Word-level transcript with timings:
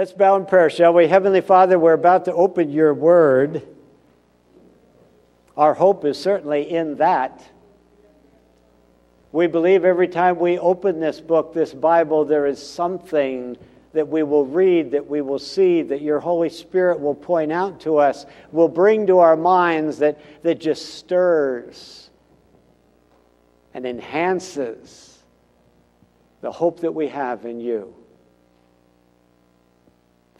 Let's 0.00 0.12
bow 0.12 0.36
in 0.36 0.46
prayer, 0.46 0.70
shall 0.70 0.94
we? 0.94 1.08
Heavenly 1.08 1.42
Father, 1.42 1.78
we're 1.78 1.92
about 1.92 2.24
to 2.24 2.32
open 2.32 2.70
your 2.70 2.94
word. 2.94 3.68
Our 5.58 5.74
hope 5.74 6.06
is 6.06 6.16
certainly 6.16 6.70
in 6.70 6.96
that. 6.96 7.44
We 9.30 9.46
believe 9.46 9.84
every 9.84 10.08
time 10.08 10.38
we 10.38 10.58
open 10.58 11.00
this 11.00 11.20
book, 11.20 11.52
this 11.52 11.74
Bible, 11.74 12.24
there 12.24 12.46
is 12.46 12.66
something 12.66 13.58
that 13.92 14.08
we 14.08 14.22
will 14.22 14.46
read, 14.46 14.92
that 14.92 15.06
we 15.06 15.20
will 15.20 15.38
see, 15.38 15.82
that 15.82 16.00
your 16.00 16.18
Holy 16.18 16.48
Spirit 16.48 16.98
will 16.98 17.14
point 17.14 17.52
out 17.52 17.80
to 17.80 17.98
us, 17.98 18.24
will 18.52 18.68
bring 18.68 19.06
to 19.08 19.18
our 19.18 19.36
minds 19.36 19.98
that, 19.98 20.18
that 20.42 20.60
just 20.60 20.94
stirs 20.94 22.08
and 23.74 23.84
enhances 23.84 25.18
the 26.40 26.50
hope 26.50 26.80
that 26.80 26.92
we 26.92 27.08
have 27.08 27.44
in 27.44 27.60
you. 27.60 27.94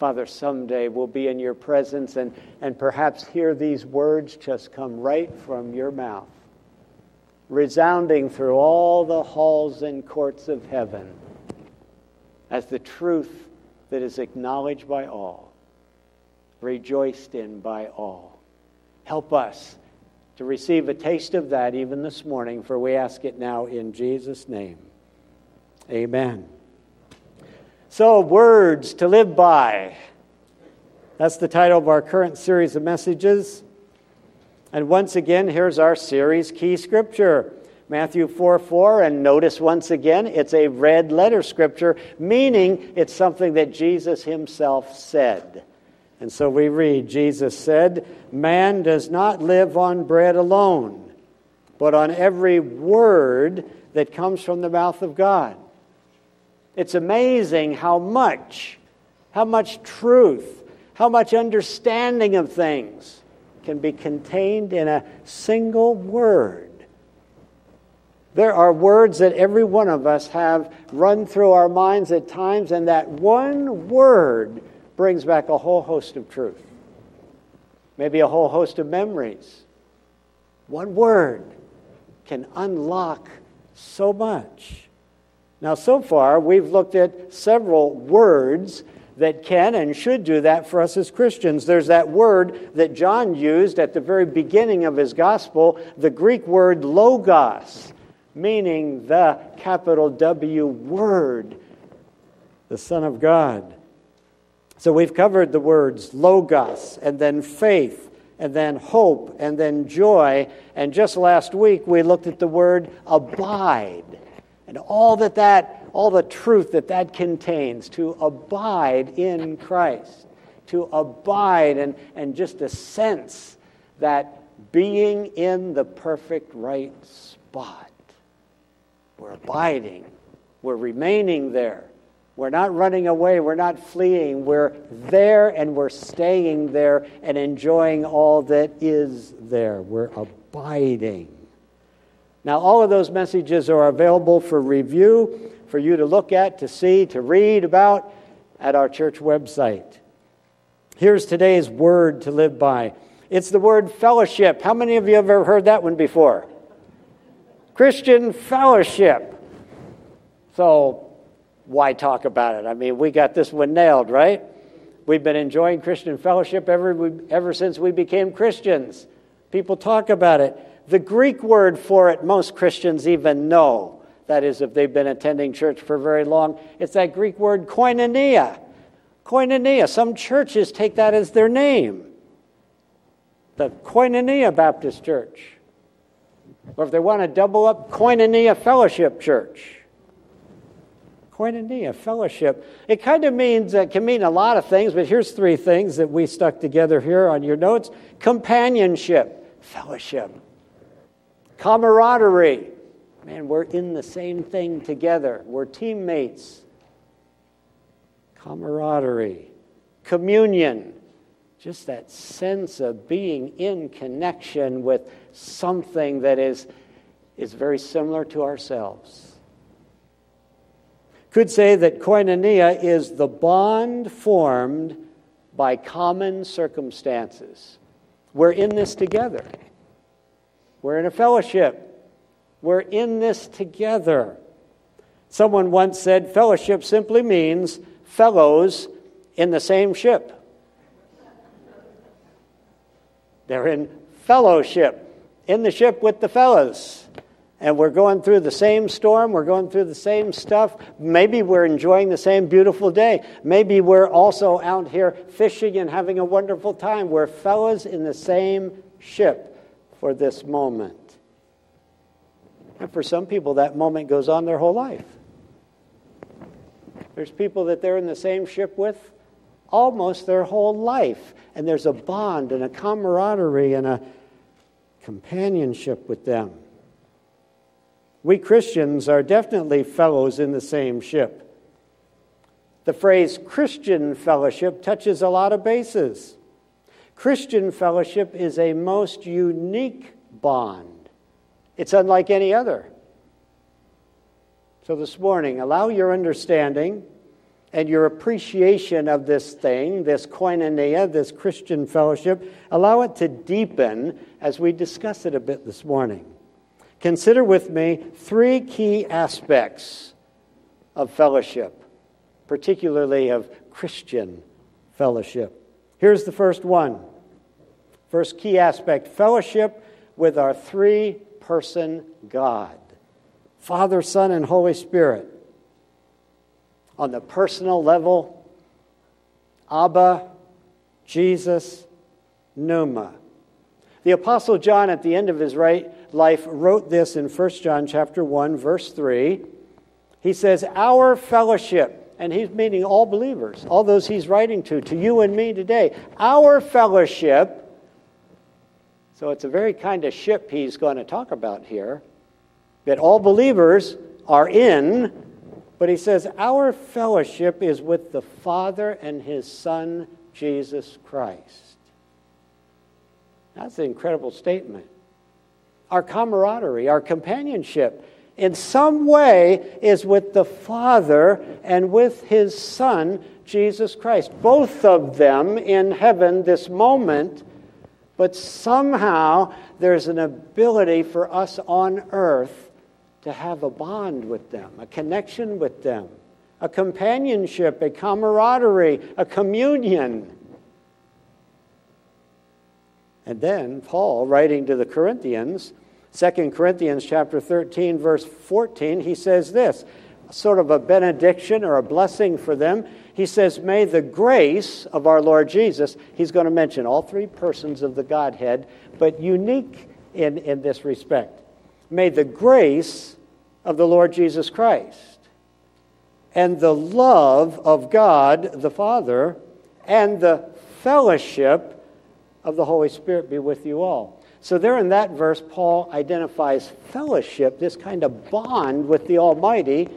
Father, 0.01 0.25
someday 0.25 0.89
we'll 0.89 1.07
be 1.07 1.29
in 1.29 1.39
your 1.39 1.53
presence 1.53 2.17
and, 2.17 2.35
and 2.63 2.79
perhaps 2.79 3.27
hear 3.27 3.55
these 3.55 3.85
words 3.85 4.35
just 4.35 4.73
come 4.73 4.99
right 4.99 5.31
from 5.41 5.75
your 5.75 5.91
mouth, 5.91 6.31
resounding 7.51 8.31
through 8.31 8.55
all 8.55 9.05
the 9.05 9.23
halls 9.23 9.83
and 9.83 10.07
courts 10.07 10.49
of 10.49 10.65
heaven 10.65 11.13
as 12.49 12.65
the 12.65 12.79
truth 12.79 13.47
that 13.91 14.01
is 14.01 14.19
acknowledged 14.19 14.89
by 14.89 15.07
all, 15.07 15.53
rejoiced 16.63 17.35
in 17.35 17.61
by 17.61 17.89
all. 17.89 18.41
Help 19.05 19.35
us 19.35 19.77
to 20.37 20.47
receive 20.47 20.89
a 20.89 20.95
taste 20.95 21.35
of 21.35 21.51
that 21.51 21.75
even 21.75 22.03
this 22.03 22.25
morning, 22.25 22.63
for 22.63 22.79
we 22.79 22.95
ask 22.95 23.27
it 23.27 23.39
now 23.39 23.67
in 23.67 23.93
Jesus' 23.93 24.49
name. 24.49 24.79
Amen. 25.91 26.49
So, 28.01 28.21
words 28.21 28.95
to 28.95 29.09
live 29.09 29.37
by. 29.37 29.95
That's 31.19 31.37
the 31.37 31.49
title 31.49 31.77
of 31.77 31.87
our 31.87 32.01
current 32.01 32.39
series 32.39 32.75
of 32.75 32.83
messages. 32.83 33.63
And 34.73 34.89
once 34.89 35.17
again, 35.17 35.49
here's 35.49 35.79
our 35.79 35.95
series 35.95 36.51
key 36.51 36.79
scripture 36.79 37.53
Matthew 37.91 38.27
4 38.27 38.59
4. 38.59 39.03
And 39.03 39.23
notice 39.23 39.61
once 39.61 39.91
again, 39.91 40.27
it's 40.27 40.55
a 40.55 40.69
red 40.69 41.13
letter 41.13 41.43
scripture, 41.43 41.97
meaning 42.19 42.95
it's 42.97 43.13
something 43.13 43.53
that 43.53 43.75
Jesus 43.75 44.25
himself 44.25 44.97
said. 44.97 45.63
And 46.21 46.33
so 46.33 46.49
we 46.49 46.71
read 46.71 47.07
Jesus 47.07 47.59
said, 47.59 48.07
Man 48.33 48.83
does 48.83 49.11
not 49.11 49.43
live 49.43 49.77
on 49.77 50.05
bread 50.05 50.37
alone, 50.37 51.13
but 51.77 51.93
on 51.93 52.11
every 52.11 52.61
word 52.61 53.71
that 53.93 54.15
comes 54.15 54.41
from 54.41 54.63
the 54.63 54.71
mouth 54.71 55.03
of 55.03 55.15
God. 55.15 55.59
It's 56.81 56.95
amazing 56.95 57.75
how 57.75 57.99
much, 57.99 58.79
how 59.33 59.45
much 59.45 59.83
truth, 59.83 60.63
how 60.95 61.11
much 61.11 61.35
understanding 61.35 62.37
of 62.37 62.51
things 62.51 63.21
can 63.65 63.81
be 63.81 63.93
contained 63.93 64.73
in 64.73 64.89
a 64.89 65.05
single 65.25 65.95
word. 65.95 66.71
There 68.33 68.55
are 68.55 68.73
words 68.73 69.19
that 69.19 69.35
every 69.35 69.63
one 69.63 69.89
of 69.89 70.07
us 70.07 70.29
have 70.29 70.73
run 70.91 71.27
through 71.27 71.53
our 71.53 71.69
minds 71.69 72.13
at 72.13 72.29
times, 72.29 72.73
and 72.73 72.89
that 72.89 73.09
one 73.09 73.91
word 73.91 74.63
brings 74.97 75.27
back 75.27 75.51
a 75.51 75.59
whole 75.59 75.83
host 75.83 76.17
of 76.17 76.31
truth. 76.31 76.63
Maybe 77.99 78.21
a 78.21 78.27
whole 78.27 78.49
host 78.49 78.79
of 78.79 78.87
memories. 78.87 79.65
One 80.67 80.95
word 80.95 81.45
can 82.25 82.47
unlock 82.57 83.29
so 83.75 84.15
much. 84.15 84.87
Now, 85.61 85.75
so 85.75 86.01
far, 86.01 86.41
we've 86.41 86.71
looked 86.71 86.95
at 86.95 87.35
several 87.35 87.95
words 87.95 88.83
that 89.19 89.43
can 89.43 89.75
and 89.75 89.95
should 89.95 90.25
do 90.25 90.41
that 90.41 90.67
for 90.67 90.81
us 90.81 90.97
as 90.97 91.11
Christians. 91.11 91.67
There's 91.67 91.89
that 91.89 92.09
word 92.09 92.71
that 92.75 92.95
John 92.95 93.35
used 93.35 93.79
at 93.79 93.93
the 93.93 94.01
very 94.01 94.25
beginning 94.25 94.87
of 94.87 94.97
his 94.97 95.13
gospel, 95.13 95.79
the 95.99 96.09
Greek 96.09 96.47
word 96.47 96.85
logos, 96.85 97.93
meaning 98.35 99.07
the 99.07 99.39
capital 99.59 100.09
W 100.09 100.67
word, 100.67 101.57
the 102.69 102.79
Son 102.79 103.05
of 103.05 103.21
God. 103.21 103.75
So 104.79 104.95
we've 104.95 105.13
covered 105.13 105.53
the 105.53 105.61
words 105.61 106.15
logos, 106.15 106.99
and 107.03 107.19
then 107.19 107.43
faith, 107.43 108.11
and 108.39 108.55
then 108.55 108.77
hope, 108.77 109.37
and 109.39 109.59
then 109.59 109.87
joy. 109.87 110.49
And 110.75 110.95
just 110.95 111.19
last 111.19 111.55
week, 111.55 111.87
we 111.87 112.03
looked 112.03 112.27
at 112.27 112.39
the 112.39 112.49
word 112.49 112.91
abide 113.07 114.10
and 114.71 114.79
all 114.79 115.17
that 115.17 115.35
that 115.35 115.85
all 115.93 116.11
the 116.11 116.23
truth 116.23 116.71
that 116.73 116.89
that 116.89 117.13
contains 117.13 117.89
to 117.89 118.11
abide 118.13 119.19
in 119.19 119.57
christ 119.57 120.27
to 120.69 120.85
abide 120.93 121.77
and, 121.77 121.95
and 122.15 122.37
just 122.37 122.61
a 122.61 122.69
sense 122.69 123.59
that 123.99 124.43
being 124.71 125.27
in 125.27 125.75
the 125.75 125.85
perfect 125.85 126.53
right 126.55 126.95
spot 127.05 127.91
we're 129.19 129.33
abiding 129.33 130.05
we're 130.63 130.77
remaining 130.77 131.53
there. 131.53 131.85
We're 132.37 132.51
not 132.51 132.75
running 132.75 133.07
away 133.07 133.41
we're 133.41 133.55
not 133.55 133.79
fleeing. 133.79 134.45
We're 134.45 134.73
there 134.91 135.49
and 135.51 135.75
we're 135.75 135.91
staying 135.91 136.73
there 136.73 137.07
and 137.23 137.37
enjoying 137.37 138.05
all 138.05 138.43
that 138.43 138.71
is 138.81 139.35
there. 139.41 139.83
We're 139.83 140.11
abiding 140.17 141.40
now, 142.43 142.59
all 142.59 142.83
of 142.83 142.89
those 142.89 143.11
messages 143.11 143.69
are 143.69 143.89
available 143.89 144.41
for 144.41 144.61
review, 144.61 145.53
for 145.69 145.79
you 145.79 145.97
to 145.97 146.07
look 146.07 146.33
at, 146.33 146.59
to 146.61 146.69
see, 146.69 147.05
to 147.07 147.21
read 147.21 147.65
about 147.65 148.13
at 148.59 148.75
our 148.75 148.89
church 148.89 149.19
website. 149.19 149.99
Here's 150.97 151.27
today's 151.27 151.69
word 151.69 152.23
to 152.23 152.31
live 152.31 152.59
by 152.59 152.95
it's 153.29 153.51
the 153.51 153.61
word 153.61 153.93
fellowship. 153.93 154.61
How 154.61 154.75
many 154.75 154.97
of 154.97 155.09
you 155.09 155.15
have 155.15 155.31
ever 155.31 155.45
heard 155.45 155.67
that 155.67 155.83
one 155.83 155.95
before? 155.95 156.49
Christian 157.75 158.33
fellowship. 158.33 159.37
So, 160.57 161.13
why 161.67 161.93
talk 161.93 162.25
about 162.25 162.57
it? 162.57 162.67
I 162.67 162.75
mean, 162.75 162.99
we 162.99 163.13
got 163.13 163.35
this 163.35 163.53
one 163.53 163.73
nailed, 163.73 164.11
right? 164.11 164.43
We've 165.07 165.23
been 165.23 165.37
enjoying 165.37 165.81
Christian 165.81 166.19
fellowship 166.19 166.69
ever, 166.69 167.13
ever 167.31 167.53
since 167.55 167.79
we 167.79 167.93
became 167.93 168.33
Christians. 168.33 169.07
People 169.51 169.77
talk 169.77 170.11
about 170.11 170.41
it. 170.41 170.59
The 170.91 170.99
Greek 170.99 171.45
word 171.45 171.79
for 171.79 172.11
it, 172.11 172.25
most 172.25 172.57
Christians 172.57 173.07
even 173.07 173.49
know. 173.49 174.03
That 174.27 174.43
is, 174.43 174.61
if 174.61 174.75
they've 174.75 174.93
been 174.93 175.07
attending 175.07 175.53
church 175.53 175.81
for 175.81 175.97
very 175.99 176.25
long, 176.25 176.59
it's 176.81 176.95
that 176.95 177.15
Greek 177.15 177.39
word 177.39 177.69
koinonia. 177.69 178.59
Koinonia. 179.25 179.89
Some 179.89 180.17
churches 180.17 180.73
take 180.73 180.97
that 180.97 181.15
as 181.15 181.31
their 181.31 181.49
name. 181.49 182.07
The 183.55 183.71
Koinonia 183.71 184.55
Baptist 184.55 185.05
Church. 185.05 185.53
Or 186.77 186.87
if 186.87 186.91
they 186.91 186.99
want 186.99 187.23
to 187.23 187.29
double 187.29 187.67
up, 187.67 187.93
Koinonia 187.93 188.57
Fellowship 188.57 189.21
Church. 189.21 189.77
Koinonia, 191.33 191.95
fellowship. 191.95 192.67
It 192.89 193.01
kind 193.01 193.25
of 193.25 193.33
means, 193.33 193.75
it 193.75 193.93
can 193.93 194.05
mean 194.05 194.25
a 194.25 194.31
lot 194.31 194.57
of 194.57 194.67
things, 194.67 194.93
but 194.93 195.07
here's 195.07 195.31
three 195.31 195.57
things 195.57 195.99
that 195.99 196.11
we 196.11 196.27
stuck 196.27 196.61
together 196.61 197.01
here 197.01 197.29
on 197.29 197.45
your 197.45 197.57
notes 197.57 197.91
companionship, 198.19 199.63
fellowship 199.63 200.31
camaraderie. 201.61 202.69
Man, 203.25 203.47
we're 203.47 203.65
in 203.65 203.93
the 203.93 204.03
same 204.03 204.43
thing 204.43 204.81
together. 204.81 205.43
We're 205.45 205.67
teammates. 205.67 206.63
Camaraderie. 208.35 209.51
Communion. 210.03 210.95
Just 211.61 211.87
that 211.87 212.11
sense 212.11 212.81
of 212.81 213.07
being 213.07 213.49
in 213.59 213.91
connection 213.91 214.83
with 214.83 215.03
something 215.33 216.23
that 216.23 216.39
is, 216.39 216.67
is 217.37 217.53
very 217.53 217.79
similar 217.79 218.25
to 218.25 218.43
ourselves. 218.43 219.35
Could 221.31 221.51
say 221.51 221.77
that 221.77 222.01
koinonia 222.01 222.83
is 222.83 223.17
the 223.17 223.29
bond 223.29 224.11
formed 224.11 224.97
by 225.55 225.77
common 225.77 226.47
circumstances. 226.47 227.79
We're 228.33 228.53
in 228.53 228.71
this 228.71 228.95
together. 228.95 229.45
We're 230.83 230.99
in 230.99 231.07
a 231.07 231.11
fellowship. 231.11 231.87
We're 232.63 232.81
in 232.81 233.21
this 233.21 233.47
together. 233.49 234.37
Someone 235.29 235.71
once 235.71 235.99
said 235.99 236.33
fellowship 236.33 236.85
simply 236.85 237.23
means 237.23 237.79
fellows 238.05 238.89
in 239.37 239.51
the 239.51 239.61
same 239.61 239.95
ship. 239.95 240.37
They're 243.47 243.67
in 243.67 243.89
fellowship, 244.23 245.07
in 245.47 245.63
the 245.63 245.71
ship 245.71 246.03
with 246.03 246.21
the 246.21 246.29
fellows. 246.29 247.07
And 247.63 247.77
we're 247.77 247.91
going 247.91 248.23
through 248.23 248.41
the 248.41 248.51
same 248.51 248.89
storm, 248.89 249.33
we're 249.33 249.45
going 249.45 249.69
through 249.69 249.85
the 249.85 249.95
same 249.95 250.33
stuff. 250.33 250.77
Maybe 250.99 251.43
we're 251.43 251.67
enjoying 251.67 252.09
the 252.09 252.17
same 252.17 252.47
beautiful 252.47 252.91
day. 252.91 253.23
Maybe 253.45 253.83
we're 253.83 254.09
also 254.09 254.61
out 254.61 254.89
here 254.89 255.13
fishing 255.13 255.77
and 255.77 255.91
having 255.91 256.19
a 256.19 256.25
wonderful 256.25 256.73
time. 256.73 257.11
We're 257.11 257.27
fellows 257.27 257.85
in 257.85 258.03
the 258.03 258.15
same 258.15 258.83
ship 258.99 259.50
for 260.01 260.15
this 260.15 260.45
moment. 260.45 261.19
And 262.81 262.91
for 262.91 263.03
some 263.03 263.27
people, 263.27 263.55
that 263.55 263.77
moment 263.77 264.09
goes 264.09 264.29
on 264.29 264.47
their 264.47 264.59
whole 264.59 264.73
life. 264.73 265.05
There's 267.15 267.31
people 267.31 267.67
that 267.67 267.83
they're 267.83 267.99
in 267.99 268.07
the 268.07 268.17
same 268.17 268.47
ship 268.47 268.79
with 268.79 269.13
almost 269.69 270.27
their 270.27 270.43
whole 270.43 270.75
life. 270.75 271.35
And 271.55 271.69
there's 271.69 271.87
a 271.87 271.93
bond 271.93 272.51
and 272.51 272.65
a 272.65 272.69
camaraderie 272.69 273.75
and 273.75 273.87
a 273.87 274.01
companionship 275.03 276.09
with 276.09 276.25
them. 276.25 276.53
We 278.23 278.39
Christians 278.39 279.09
are 279.09 279.23
definitely 279.23 279.83
fellows 279.83 280.39
in 280.39 280.53
the 280.53 280.61
same 280.61 281.01
ship. 281.01 281.47
The 282.85 282.93
phrase 282.93 283.39
Christian 283.45 284.15
fellowship 284.15 284.83
touches 284.83 285.23
a 285.23 285.29
lot 285.29 285.53
of 285.53 285.63
bases. 285.63 286.37
Christian 287.21 287.71
fellowship 287.71 288.35
is 288.35 288.59
a 288.59 288.73
most 288.73 289.27
unique 289.27 290.15
bond, 290.41 291.11
it's 291.77 291.93
unlike 291.93 292.31
any 292.31 292.55
other. 292.55 292.91
So, 294.87 294.97
this 294.97 295.19
morning, 295.19 295.61
allow 295.61 295.89
your 295.89 296.15
understanding 296.15 297.03
and 297.75 297.91
your 297.91 298.07
appreciation 298.07 299.07
of 299.07 299.27
this 299.27 299.53
thing, 299.53 300.03
this 300.05 300.27
koinonia, 300.27 301.13
this 301.13 301.31
Christian 301.31 301.87
fellowship, 301.87 302.43
allow 302.71 303.03
it 303.03 303.17
to 303.17 303.29
deepen 303.29 304.19
as 304.41 304.59
we 304.59 304.73
discuss 304.73 305.27
it 305.27 305.35
a 305.35 305.41
bit 305.41 305.67
this 305.67 305.85
morning. 305.85 306.25
Consider 307.01 307.45
with 307.45 307.69
me 307.69 308.03
three 308.15 308.63
key 308.63 309.05
aspects 309.05 310.15
of 310.97 311.11
fellowship, 311.11 311.85
particularly 312.47 313.29
of 313.29 313.47
Christian 313.71 314.43
fellowship. 314.93 315.59
Here's 315.99 316.25
the 316.25 316.33
first 316.33 316.65
one. 316.65 317.10
First 318.11 318.39
key 318.39 318.59
aspect 318.59 319.09
fellowship 319.09 319.85
with 320.17 320.37
our 320.37 320.53
three 320.53 321.17
person 321.41 322.05
God 322.29 322.77
Father, 323.61 324.03
Son, 324.03 324.31
and 324.31 324.45
Holy 324.45 324.75
Spirit 324.75 325.27
on 326.99 327.11
the 327.11 327.21
personal 327.21 327.83
level, 327.83 328.47
Abba, 329.71 330.29
Jesus, 331.07 331.85
Pneuma. 332.57 333.15
The 334.03 334.13
Apostle 334.13 334.59
John, 334.59 334.91
at 334.91 335.03
the 335.03 335.15
end 335.15 335.29
of 335.29 335.39
his 335.39 335.55
life, 335.55 336.45
wrote 336.47 336.91
this 336.91 337.17
in 337.17 337.29
1 337.29 337.51
John 337.51 337.87
chapter 337.87 338.25
1, 338.25 338.57
verse 338.57 338.93
3. 338.93 339.41
He 340.21 340.33
says, 340.33 340.65
Our 340.75 341.17
fellowship, 341.17 342.15
and 342.19 342.33
he's 342.33 342.51
meaning 342.51 342.85
all 342.85 343.07
believers, 343.07 343.65
all 343.69 343.85
those 343.85 344.07
he's 344.07 344.29
writing 344.29 344.63
to, 344.65 344.81
to 344.81 344.97
you 344.97 345.21
and 345.21 345.35
me 345.35 345.53
today, 345.53 345.95
our 346.19 346.61
fellowship. 346.61 347.60
So 349.21 349.31
it's 349.31 349.45
a 349.45 349.49
very 349.49 349.75
kind 349.75 350.05
of 350.05 350.13
ship 350.13 350.51
he's 350.51 350.77
going 350.77 350.97
to 350.97 351.05
talk 351.05 351.31
about 351.31 351.65
here 351.65 352.03
that 352.87 352.99
all 352.99 353.21
believers 353.21 353.97
are 354.27 354.49
in 354.49 355.13
but 355.81 355.89
he 355.89 355.97
says, 355.97 356.29
Our 356.37 356.75
fellowship 356.75 357.63
is 357.63 357.81
with 357.81 358.13
the 358.13 358.21
Father 358.21 358.99
and 359.01 359.23
his 359.23 359.51
Son, 359.51 360.07
Jesus 360.35 360.99
Christ. 361.07 361.77
That's 363.57 363.79
an 363.79 363.87
incredible 363.87 364.31
statement. 364.31 364.85
Our 365.91 366.03
camaraderie, 366.03 366.89
our 366.89 367.01
companionship, 367.01 368.07
in 368.37 368.55
some 368.55 369.07
way 369.07 369.79
is 369.81 370.05
with 370.05 370.35
the 370.35 370.45
Father 370.45 371.43
and 371.65 371.91
with 371.91 372.25
his 372.25 372.57
Son, 372.57 373.25
Jesus 373.47 373.95
Christ. 373.95 374.31
Both 374.43 374.85
of 374.85 375.17
them 375.17 375.57
in 375.57 375.93
heaven 375.93 376.43
this 376.45 376.69
moment, 376.69 377.43
but 378.21 378.37
somehow 378.37 379.51
there's 379.79 380.07
an 380.07 380.19
ability 380.19 381.03
for 381.03 381.33
us 381.33 381.59
on 381.67 382.03
earth 382.11 382.71
to 383.23 383.33
have 383.33 383.63
a 383.63 383.71
bond 383.71 384.29
with 384.29 384.51
them, 384.51 384.71
a 384.79 384.85
connection 384.85 385.59
with 385.59 385.83
them, 385.83 386.07
a 386.61 386.69
companionship, 386.69 387.81
a 387.81 387.89
camaraderie, 387.89 389.01
a 389.17 389.25
communion. 389.25 390.37
And 393.25 393.41
then 393.41 393.81
Paul, 393.81 394.27
writing 394.27 394.67
to 394.67 394.77
the 394.77 394.85
Corinthians, 394.85 395.73
2 396.13 396.51
Corinthians 396.51 397.07
chapter 397.07 397.41
13 397.41 397.97
verse 397.97 398.27
14, 398.27 399.01
he 399.01 399.15
says 399.15 399.53
this, 399.53 399.87
sort 400.31 400.59
of 400.59 400.71
a 400.71 400.79
benediction 400.79 401.65
or 401.65 401.77
a 401.77 401.83
blessing 401.83 402.39
for 402.39 402.55
them. 402.57 402.85
He 403.13 403.27
says, 403.27 403.59
"May 403.59 403.85
the 403.85 404.03
grace 404.03 404.87
of 404.87 405.07
our 405.07 405.21
Lord 405.21 405.49
Jesus." 405.49 405.97
He's 406.15 406.33
going 406.33 406.45
to 406.45 406.51
mention 406.51 406.87
all 406.87 407.03
three 407.03 407.27
persons 407.27 407.83
of 407.83 407.95
the 407.95 408.03
Godhead, 408.03 408.67
but 408.99 409.21
unique 409.21 409.89
in, 410.15 410.39
in 410.39 410.63
this 410.63 410.85
respect. 410.85 411.43
May 411.91 412.09
the 412.09 412.25
grace 412.25 413.17
of 413.65 413.77
the 413.77 413.87
Lord 413.87 414.13
Jesus 414.13 414.51
Christ 414.51 415.19
and 416.35 416.61
the 416.61 416.75
love 416.75 417.59
of 417.65 417.91
God 417.91 418.63
the 418.63 418.71
Father 418.71 419.37
and 419.87 420.21
the 420.21 420.49
fellowship 420.83 421.85
of 422.45 422.57
the 422.57 422.65
Holy 422.65 422.89
Spirit 422.89 423.29
be 423.29 423.39
with 423.39 423.67
you 423.67 423.83
all. 423.83 424.23
So, 424.43 424.57
there 424.57 424.79
in 424.79 424.89
that 424.89 425.11
verse, 425.11 425.43
Paul 425.51 425.91
identifies 425.93 426.69
fellowship, 426.89 427.59
this 427.59 427.77
kind 427.77 428.03
of 428.03 428.31
bond 428.31 428.89
with 428.89 429.07
the 429.07 429.19
Almighty, 429.19 429.89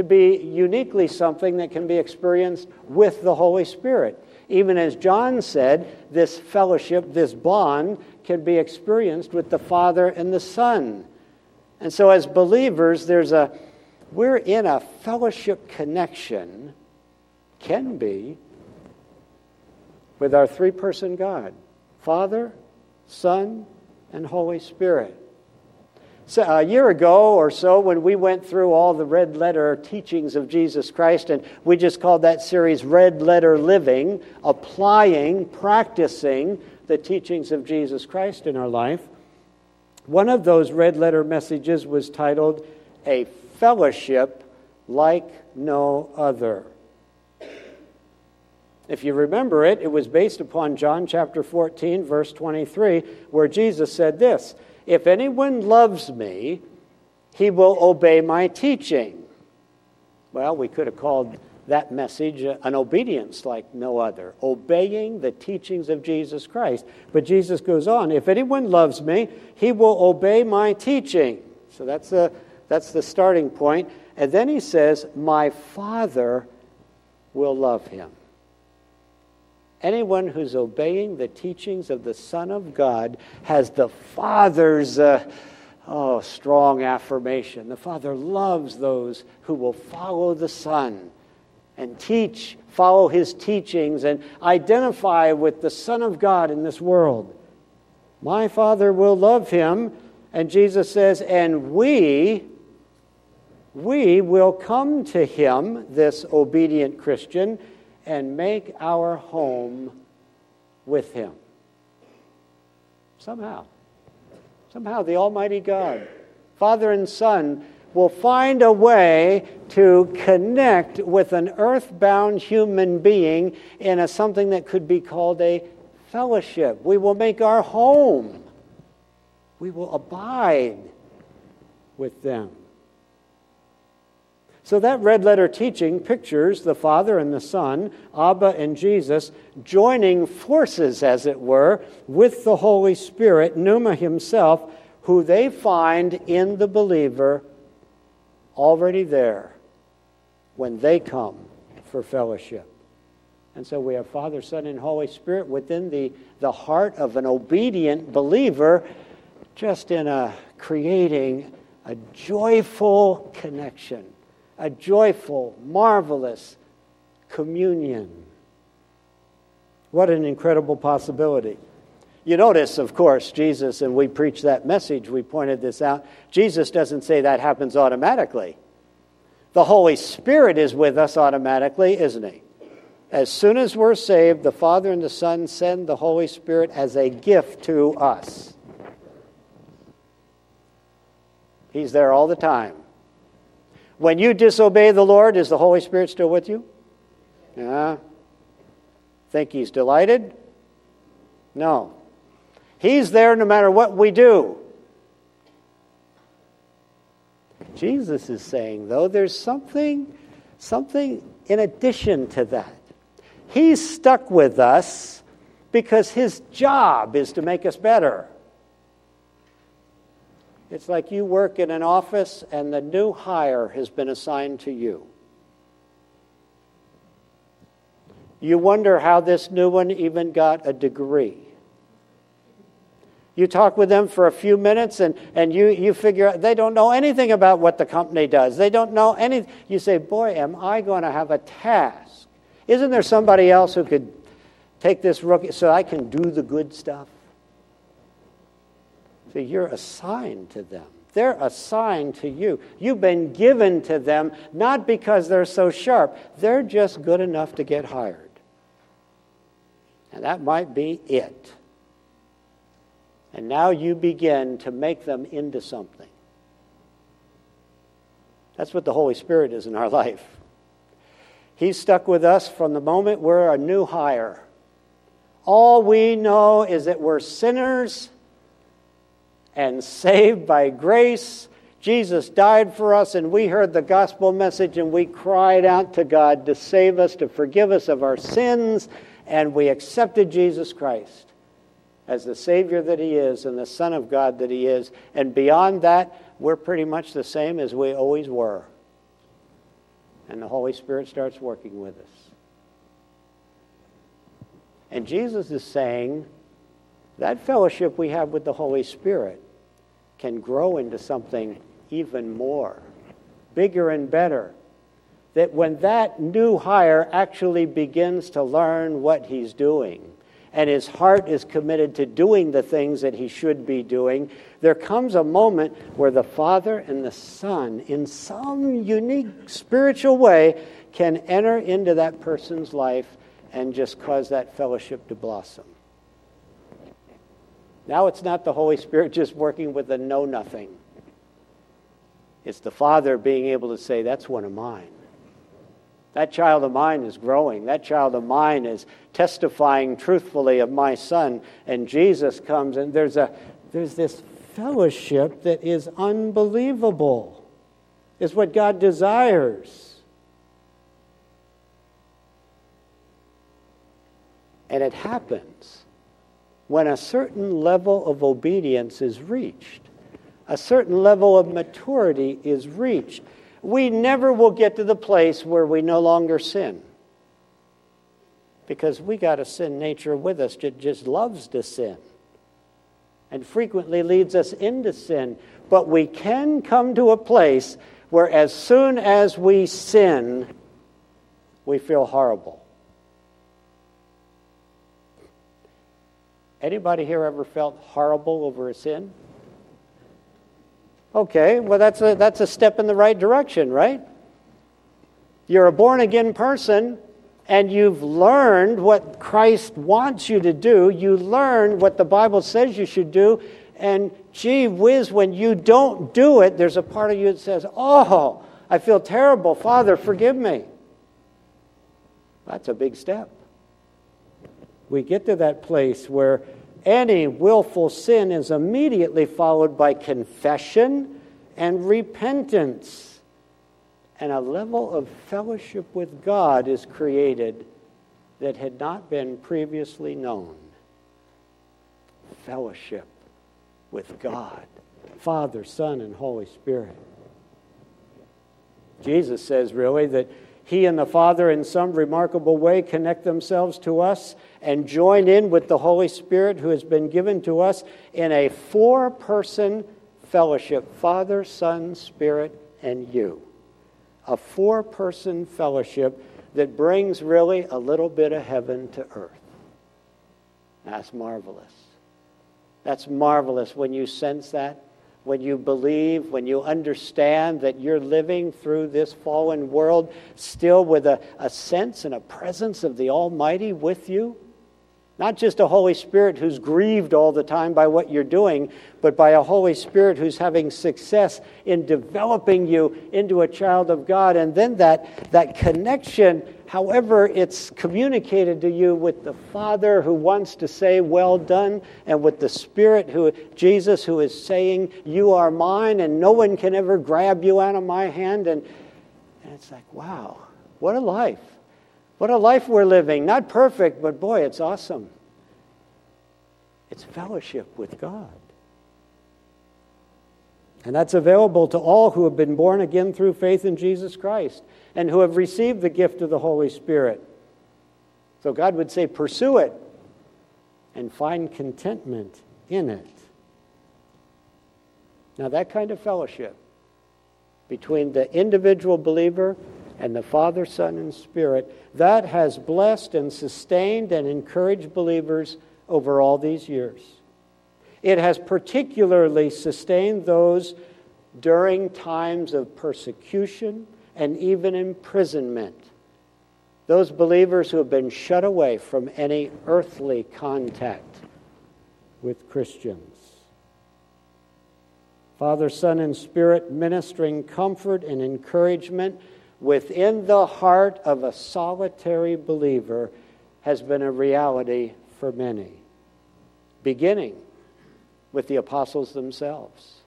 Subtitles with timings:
[0.00, 4.24] to be uniquely something that can be experienced with the Holy Spirit.
[4.48, 10.32] Even as John said, this fellowship, this bond, can be experienced with the Father and
[10.32, 11.04] the Son.
[11.80, 13.52] And so, as believers, there's a,
[14.10, 16.72] we're in a fellowship connection,
[17.58, 18.38] can be,
[20.18, 21.52] with our three person God
[22.00, 22.54] Father,
[23.06, 23.66] Son,
[24.14, 25.19] and Holy Spirit.
[26.30, 30.36] So a year ago or so, when we went through all the red letter teachings
[30.36, 36.96] of Jesus Christ, and we just called that series Red Letter Living, applying, practicing the
[36.96, 39.00] teachings of Jesus Christ in our life.
[40.06, 42.64] One of those red letter messages was titled,
[43.06, 43.24] A
[43.58, 44.44] Fellowship
[44.86, 46.62] Like No Other.
[48.86, 53.00] If you remember it, it was based upon John chapter 14, verse 23,
[53.32, 54.54] where Jesus said this
[54.86, 56.62] If anyone loves me,
[57.34, 59.24] he will obey my teaching.
[60.32, 65.88] Well, we could have called that message an obedience like no other, obeying the teachings
[65.88, 66.84] of Jesus Christ.
[67.12, 71.42] But Jesus goes on, if anyone loves me, he will obey my teaching.
[71.70, 72.32] So that's the,
[72.68, 73.88] that's the starting point.
[74.16, 76.46] And then he says, My Father
[77.34, 78.10] will love him.
[79.82, 85.30] Anyone who's obeying the teachings of the Son of God has the Father's uh,
[85.86, 87.68] oh, strong affirmation.
[87.68, 91.10] The Father loves those who will follow the Son
[91.78, 97.34] and teach, follow his teachings, and identify with the Son of God in this world.
[98.20, 99.92] My Father will love him.
[100.32, 102.44] And Jesus says, and we
[103.74, 107.58] we will come to him, this obedient Christian,
[108.10, 109.92] and make our home
[110.84, 111.30] with him.
[113.18, 113.66] Somehow.
[114.72, 116.08] Somehow, the Almighty God,
[116.56, 117.64] Father and Son,
[117.94, 124.66] will find a way to connect with an earthbound human being in a, something that
[124.66, 125.62] could be called a
[126.10, 126.82] fellowship.
[126.82, 128.42] We will make our home.
[129.60, 130.78] We will abide
[131.96, 132.50] with them.
[134.70, 139.32] So that red letter teaching pictures the Father and the Son, Abba and Jesus,
[139.64, 144.72] joining forces, as it were, with the Holy Spirit, Pneuma himself,
[145.02, 147.42] who they find in the believer
[148.56, 149.56] already there
[150.54, 151.36] when they come
[151.86, 152.72] for fellowship.
[153.56, 157.26] And so we have Father, Son, and Holy Spirit within the, the heart of an
[157.26, 158.86] obedient believer,
[159.56, 161.52] just in a creating
[161.86, 164.04] a joyful connection,
[164.60, 166.56] a joyful, marvelous
[167.30, 168.26] communion.
[169.90, 171.56] What an incredible possibility.
[172.24, 176.06] You notice, of course, Jesus, and we preach that message, we pointed this out.
[176.30, 178.58] Jesus doesn't say that happens automatically.
[179.54, 182.42] The Holy Spirit is with us automatically, isn't He?
[183.10, 186.96] As soon as we're saved, the Father and the Son send the Holy Spirit as
[186.96, 188.52] a gift to us.
[191.72, 192.74] He's there all the time.
[194.00, 196.64] When you disobey the Lord, is the Holy Spirit still with you?
[197.54, 197.98] Yeah.
[199.28, 200.34] Think He's delighted?
[201.54, 201.92] No.
[202.78, 204.56] He's there no matter what we do.
[207.76, 210.10] Jesus is saying, though, there's something,
[210.56, 212.74] something in addition to that.
[213.48, 215.22] He's stuck with us
[215.72, 218.26] because his job is to make us better.
[220.70, 224.70] It's like you work in an office and the new hire has been assigned to
[224.70, 225.06] you.
[228.40, 231.36] You wonder how this new one even got a degree.
[233.34, 236.54] You talk with them for a few minutes and, and you, you figure out they
[236.54, 238.56] don't know anything about what the company does.
[238.56, 239.52] They don't know anything.
[239.68, 242.26] You say, Boy, am I going to have a task?
[242.68, 244.12] Isn't there somebody else who could
[244.78, 247.08] take this rookie so I can do the good stuff?
[249.34, 250.86] You're assigned to them.
[251.12, 252.60] They're assigned to you.
[252.78, 257.64] You've been given to them not because they're so sharp, they're just good enough to
[257.64, 258.30] get hired.
[260.12, 261.52] And that might be it.
[263.32, 266.08] And now you begin to make them into something.
[268.56, 270.24] That's what the Holy Spirit is in our life.
[271.56, 274.42] He's stuck with us from the moment we're a new hire.
[275.44, 278.08] All we know is that we're sinners
[279.54, 281.48] and saved by grace.
[281.80, 286.04] Jesus died for us, and we heard the gospel message, and we cried out to
[286.04, 288.88] God to save us, to forgive us of our sins,
[289.26, 291.26] and we accepted Jesus Christ
[292.06, 294.90] as the Savior that He is and the Son of God that He is.
[295.14, 298.64] And beyond that, we're pretty much the same as we always were.
[300.28, 302.30] And the Holy Spirit starts working with us.
[304.90, 306.26] And Jesus is saying
[307.20, 309.40] that fellowship we have with the Holy Spirit
[310.18, 311.60] can grow into something
[311.90, 312.82] even more,
[313.54, 314.52] bigger and better.
[315.34, 320.02] That when that new hire actually begins to learn what he's doing,
[320.52, 324.74] and his heart is committed to doing the things that he should be doing, there
[324.74, 330.60] comes a moment where the Father and the Son, in some unique spiritual way,
[330.92, 333.06] can enter into that person's life
[333.52, 335.64] and just cause that fellowship to blossom.
[337.86, 340.68] Now it's not the Holy Spirit just working with a know nothing.
[342.44, 344.88] It's the Father being able to say, That's one of mine.
[346.12, 347.66] That child of mine is growing.
[347.66, 351.40] That child of mine is testifying truthfully of my son.
[351.66, 353.30] And Jesus comes, and there's, a,
[353.72, 354.22] there's this
[354.54, 357.36] fellowship that is unbelievable.
[358.18, 359.96] Is what God desires.
[364.68, 365.79] And it happens
[366.70, 369.82] when a certain level of obedience is reached,
[370.48, 373.22] a certain level of maturity is reached
[373.62, 376.82] we never will get to the place where we no longer sin.
[378.66, 381.96] Because we got a sin nature with us that just loves to sin
[383.30, 385.36] and frequently leads us into sin.
[385.68, 387.76] But we can come to a place
[388.10, 390.46] where as soon as we sin,
[391.64, 392.59] we feel horrible.
[396.62, 399.12] Anybody here ever felt horrible over a sin?
[401.14, 404.00] Okay, well, that's a, that's a step in the right direction, right?
[405.46, 406.98] You're a born again person
[407.48, 410.90] and you've learned what Christ wants you to do.
[410.90, 413.42] You learn what the Bible says you should do.
[413.74, 417.66] And gee whiz, when you don't do it, there's a part of you that says,
[417.74, 419.56] Oh, I feel terrible.
[419.56, 420.64] Father, forgive me.
[422.46, 423.30] That's a big step.
[424.90, 426.42] We get to that place where
[426.84, 431.20] any willful sin is immediately followed by confession
[431.56, 433.20] and repentance
[434.18, 437.64] and a level of fellowship with God is created
[438.40, 440.56] that had not been previously known.
[442.44, 443.06] Fellowship
[443.90, 444.66] with God,
[445.18, 446.96] Father, Son, and Holy Spirit.
[449.02, 450.30] Jesus says, really, that
[450.64, 455.50] he and the Father, in some remarkable way, connect themselves to us and join in
[455.50, 459.84] with the Holy Spirit who has been given to us in a four person
[460.28, 463.42] fellowship Father, Son, Spirit, and you
[464.30, 466.24] a four person fellowship
[466.54, 469.30] that brings really a little bit of heaven to earth.
[470.84, 471.72] That's marvelous.
[472.84, 474.84] That's marvelous when you sense that,
[475.24, 481.06] when you believe, when you understand that you're living through this fallen world still with
[481.06, 484.36] a, a sense and a presence of the Almighty with you.
[485.20, 488.72] Not just a Holy Spirit who's grieved all the time by what you're doing,
[489.02, 494.06] but by a Holy Spirit who's having success in developing you into a child of
[494.06, 494.36] God.
[494.36, 500.56] And then that, that connection, however it's communicated to you with the Father who wants
[500.56, 505.50] to say, Well done, and with the Spirit who, Jesus, who is saying, You are
[505.50, 508.46] mine, and no one can ever grab you out of my hand.
[508.46, 508.66] And,
[509.44, 510.38] and it's like, wow,
[510.78, 511.40] what a life.
[512.20, 513.24] What a life we're living.
[513.24, 515.08] Not perfect, but boy, it's awesome.
[516.90, 518.28] It's fellowship with God.
[520.84, 524.62] And that's available to all who have been born again through faith in Jesus Christ
[524.94, 527.26] and who have received the gift of the Holy Spirit.
[528.42, 529.72] So God would say, pursue it
[530.94, 533.06] and find contentment in it.
[535.38, 536.54] Now, that kind of fellowship
[537.66, 539.56] between the individual believer
[540.00, 545.58] and the Father, Son, and Spirit, that has blessed and sustained and encouraged believers
[545.88, 547.00] over all these years.
[548.02, 550.74] It has particularly sustained those
[551.38, 553.86] during times of persecution
[554.16, 555.84] and even imprisonment.
[556.86, 561.18] Those believers who have been shut away from any earthly contact
[562.22, 563.16] with Christians.
[565.38, 569.20] Father, Son, and Spirit ministering comfort and encouragement
[569.60, 573.10] within the heart of a solitary believer
[573.62, 575.72] has been a reality for many,
[576.82, 577.36] beginning
[578.32, 580.00] with the apostles themselves.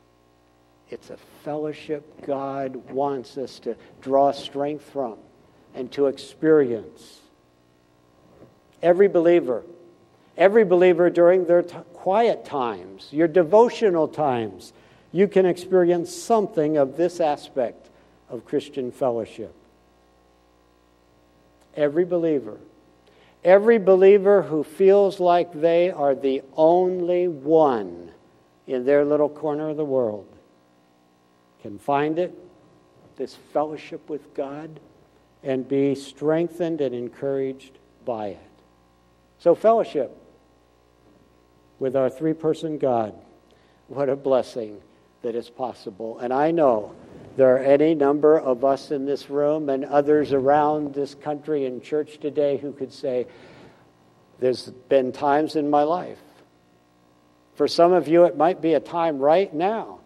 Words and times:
It's 0.89 1.10
a 1.10 1.18
fellowship 1.44 2.26
God 2.26 2.76
wants 2.92 3.38
us 3.38 3.60
to 3.60 3.76
draw 4.02 4.32
strength 4.32 4.89
from 4.92 5.18
and 5.76 5.92
to 5.94 6.08
experience. 6.08 7.20
Every 8.82 9.08
believer, 9.08 9.63
every 10.38 10.66
believer 10.66 11.10
during 11.10 11.46
their 11.46 11.62
t- 11.62 11.78
quiet 11.94 12.44
times, 12.44 13.08
your 13.12 13.28
devotional 13.28 14.08
times, 14.08 14.74
you 15.12 15.28
can 15.28 15.46
experience 15.46 16.13
something 16.13 16.78
of 16.78 16.98
this 16.98 17.20
aspect 17.20 17.89
of 18.34 18.46
Christian 18.46 18.91
fellowship. 18.91 19.54
Every 21.76 22.04
believer, 22.04 22.58
every 23.43 23.78
believer 23.78 24.41
who 24.41 24.63
feels 24.63 25.19
like 25.19 25.54
they 25.54 25.91
are 25.91 26.15
the 26.15 26.41
only 26.58 27.28
one 27.28 28.12
in 28.65 28.86
their 28.86 29.06
little 29.06 29.30
corner 29.30 29.69
of 29.69 29.78
the 29.78 29.86
world 29.86 30.28
can 31.62 31.78
find 31.78 32.17
it, 32.17 32.34
this 33.17 33.36
fellowship 33.54 34.10
with 34.10 34.34
God, 34.34 34.80
and 35.43 35.67
be 35.67 35.93
strengthened 35.93 36.82
and 36.82 36.96
encouraged 36.96 37.78
by 38.04 38.30
it. 38.30 38.50
So, 39.38 39.54
fellowship 39.54 40.17
with 41.78 41.96
our 41.96 42.10
three 42.10 42.34
person 42.34 42.80
God, 42.80 43.13
what 43.88 44.10
a 44.10 44.15
blessing 44.15 44.82
that 45.24 45.36
is 45.36 45.50
possible. 45.50 46.20
And 46.20 46.32
I 46.32 46.52
know 46.52 46.94
there 47.38 47.56
are 47.56 47.60
any 47.60 47.96
number 47.96 48.38
of 48.40 48.64
us 48.64 48.92
in 48.92 49.06
this 49.06 49.30
room 49.30 49.70
and 49.70 49.86
others 49.86 50.34
around 50.34 50.94
this 50.94 51.16
country 51.16 51.66
and 51.66 51.82
church 51.82 52.20
today 52.20 52.58
who 52.58 52.72
could 52.72 52.94
say, 52.94 53.26
There's 54.40 54.70
been 54.90 55.12
times 55.12 55.56
in 55.56 55.70
my 55.70 55.84
life. 55.84 56.20
For 57.56 57.68
some 57.68 57.94
of 57.94 58.08
you, 58.08 58.26
it 58.26 58.38
might 58.38 58.62
be 58.62 58.74
a 58.74 58.80
time 58.80 59.18
right 59.18 59.52
now. 59.54 60.00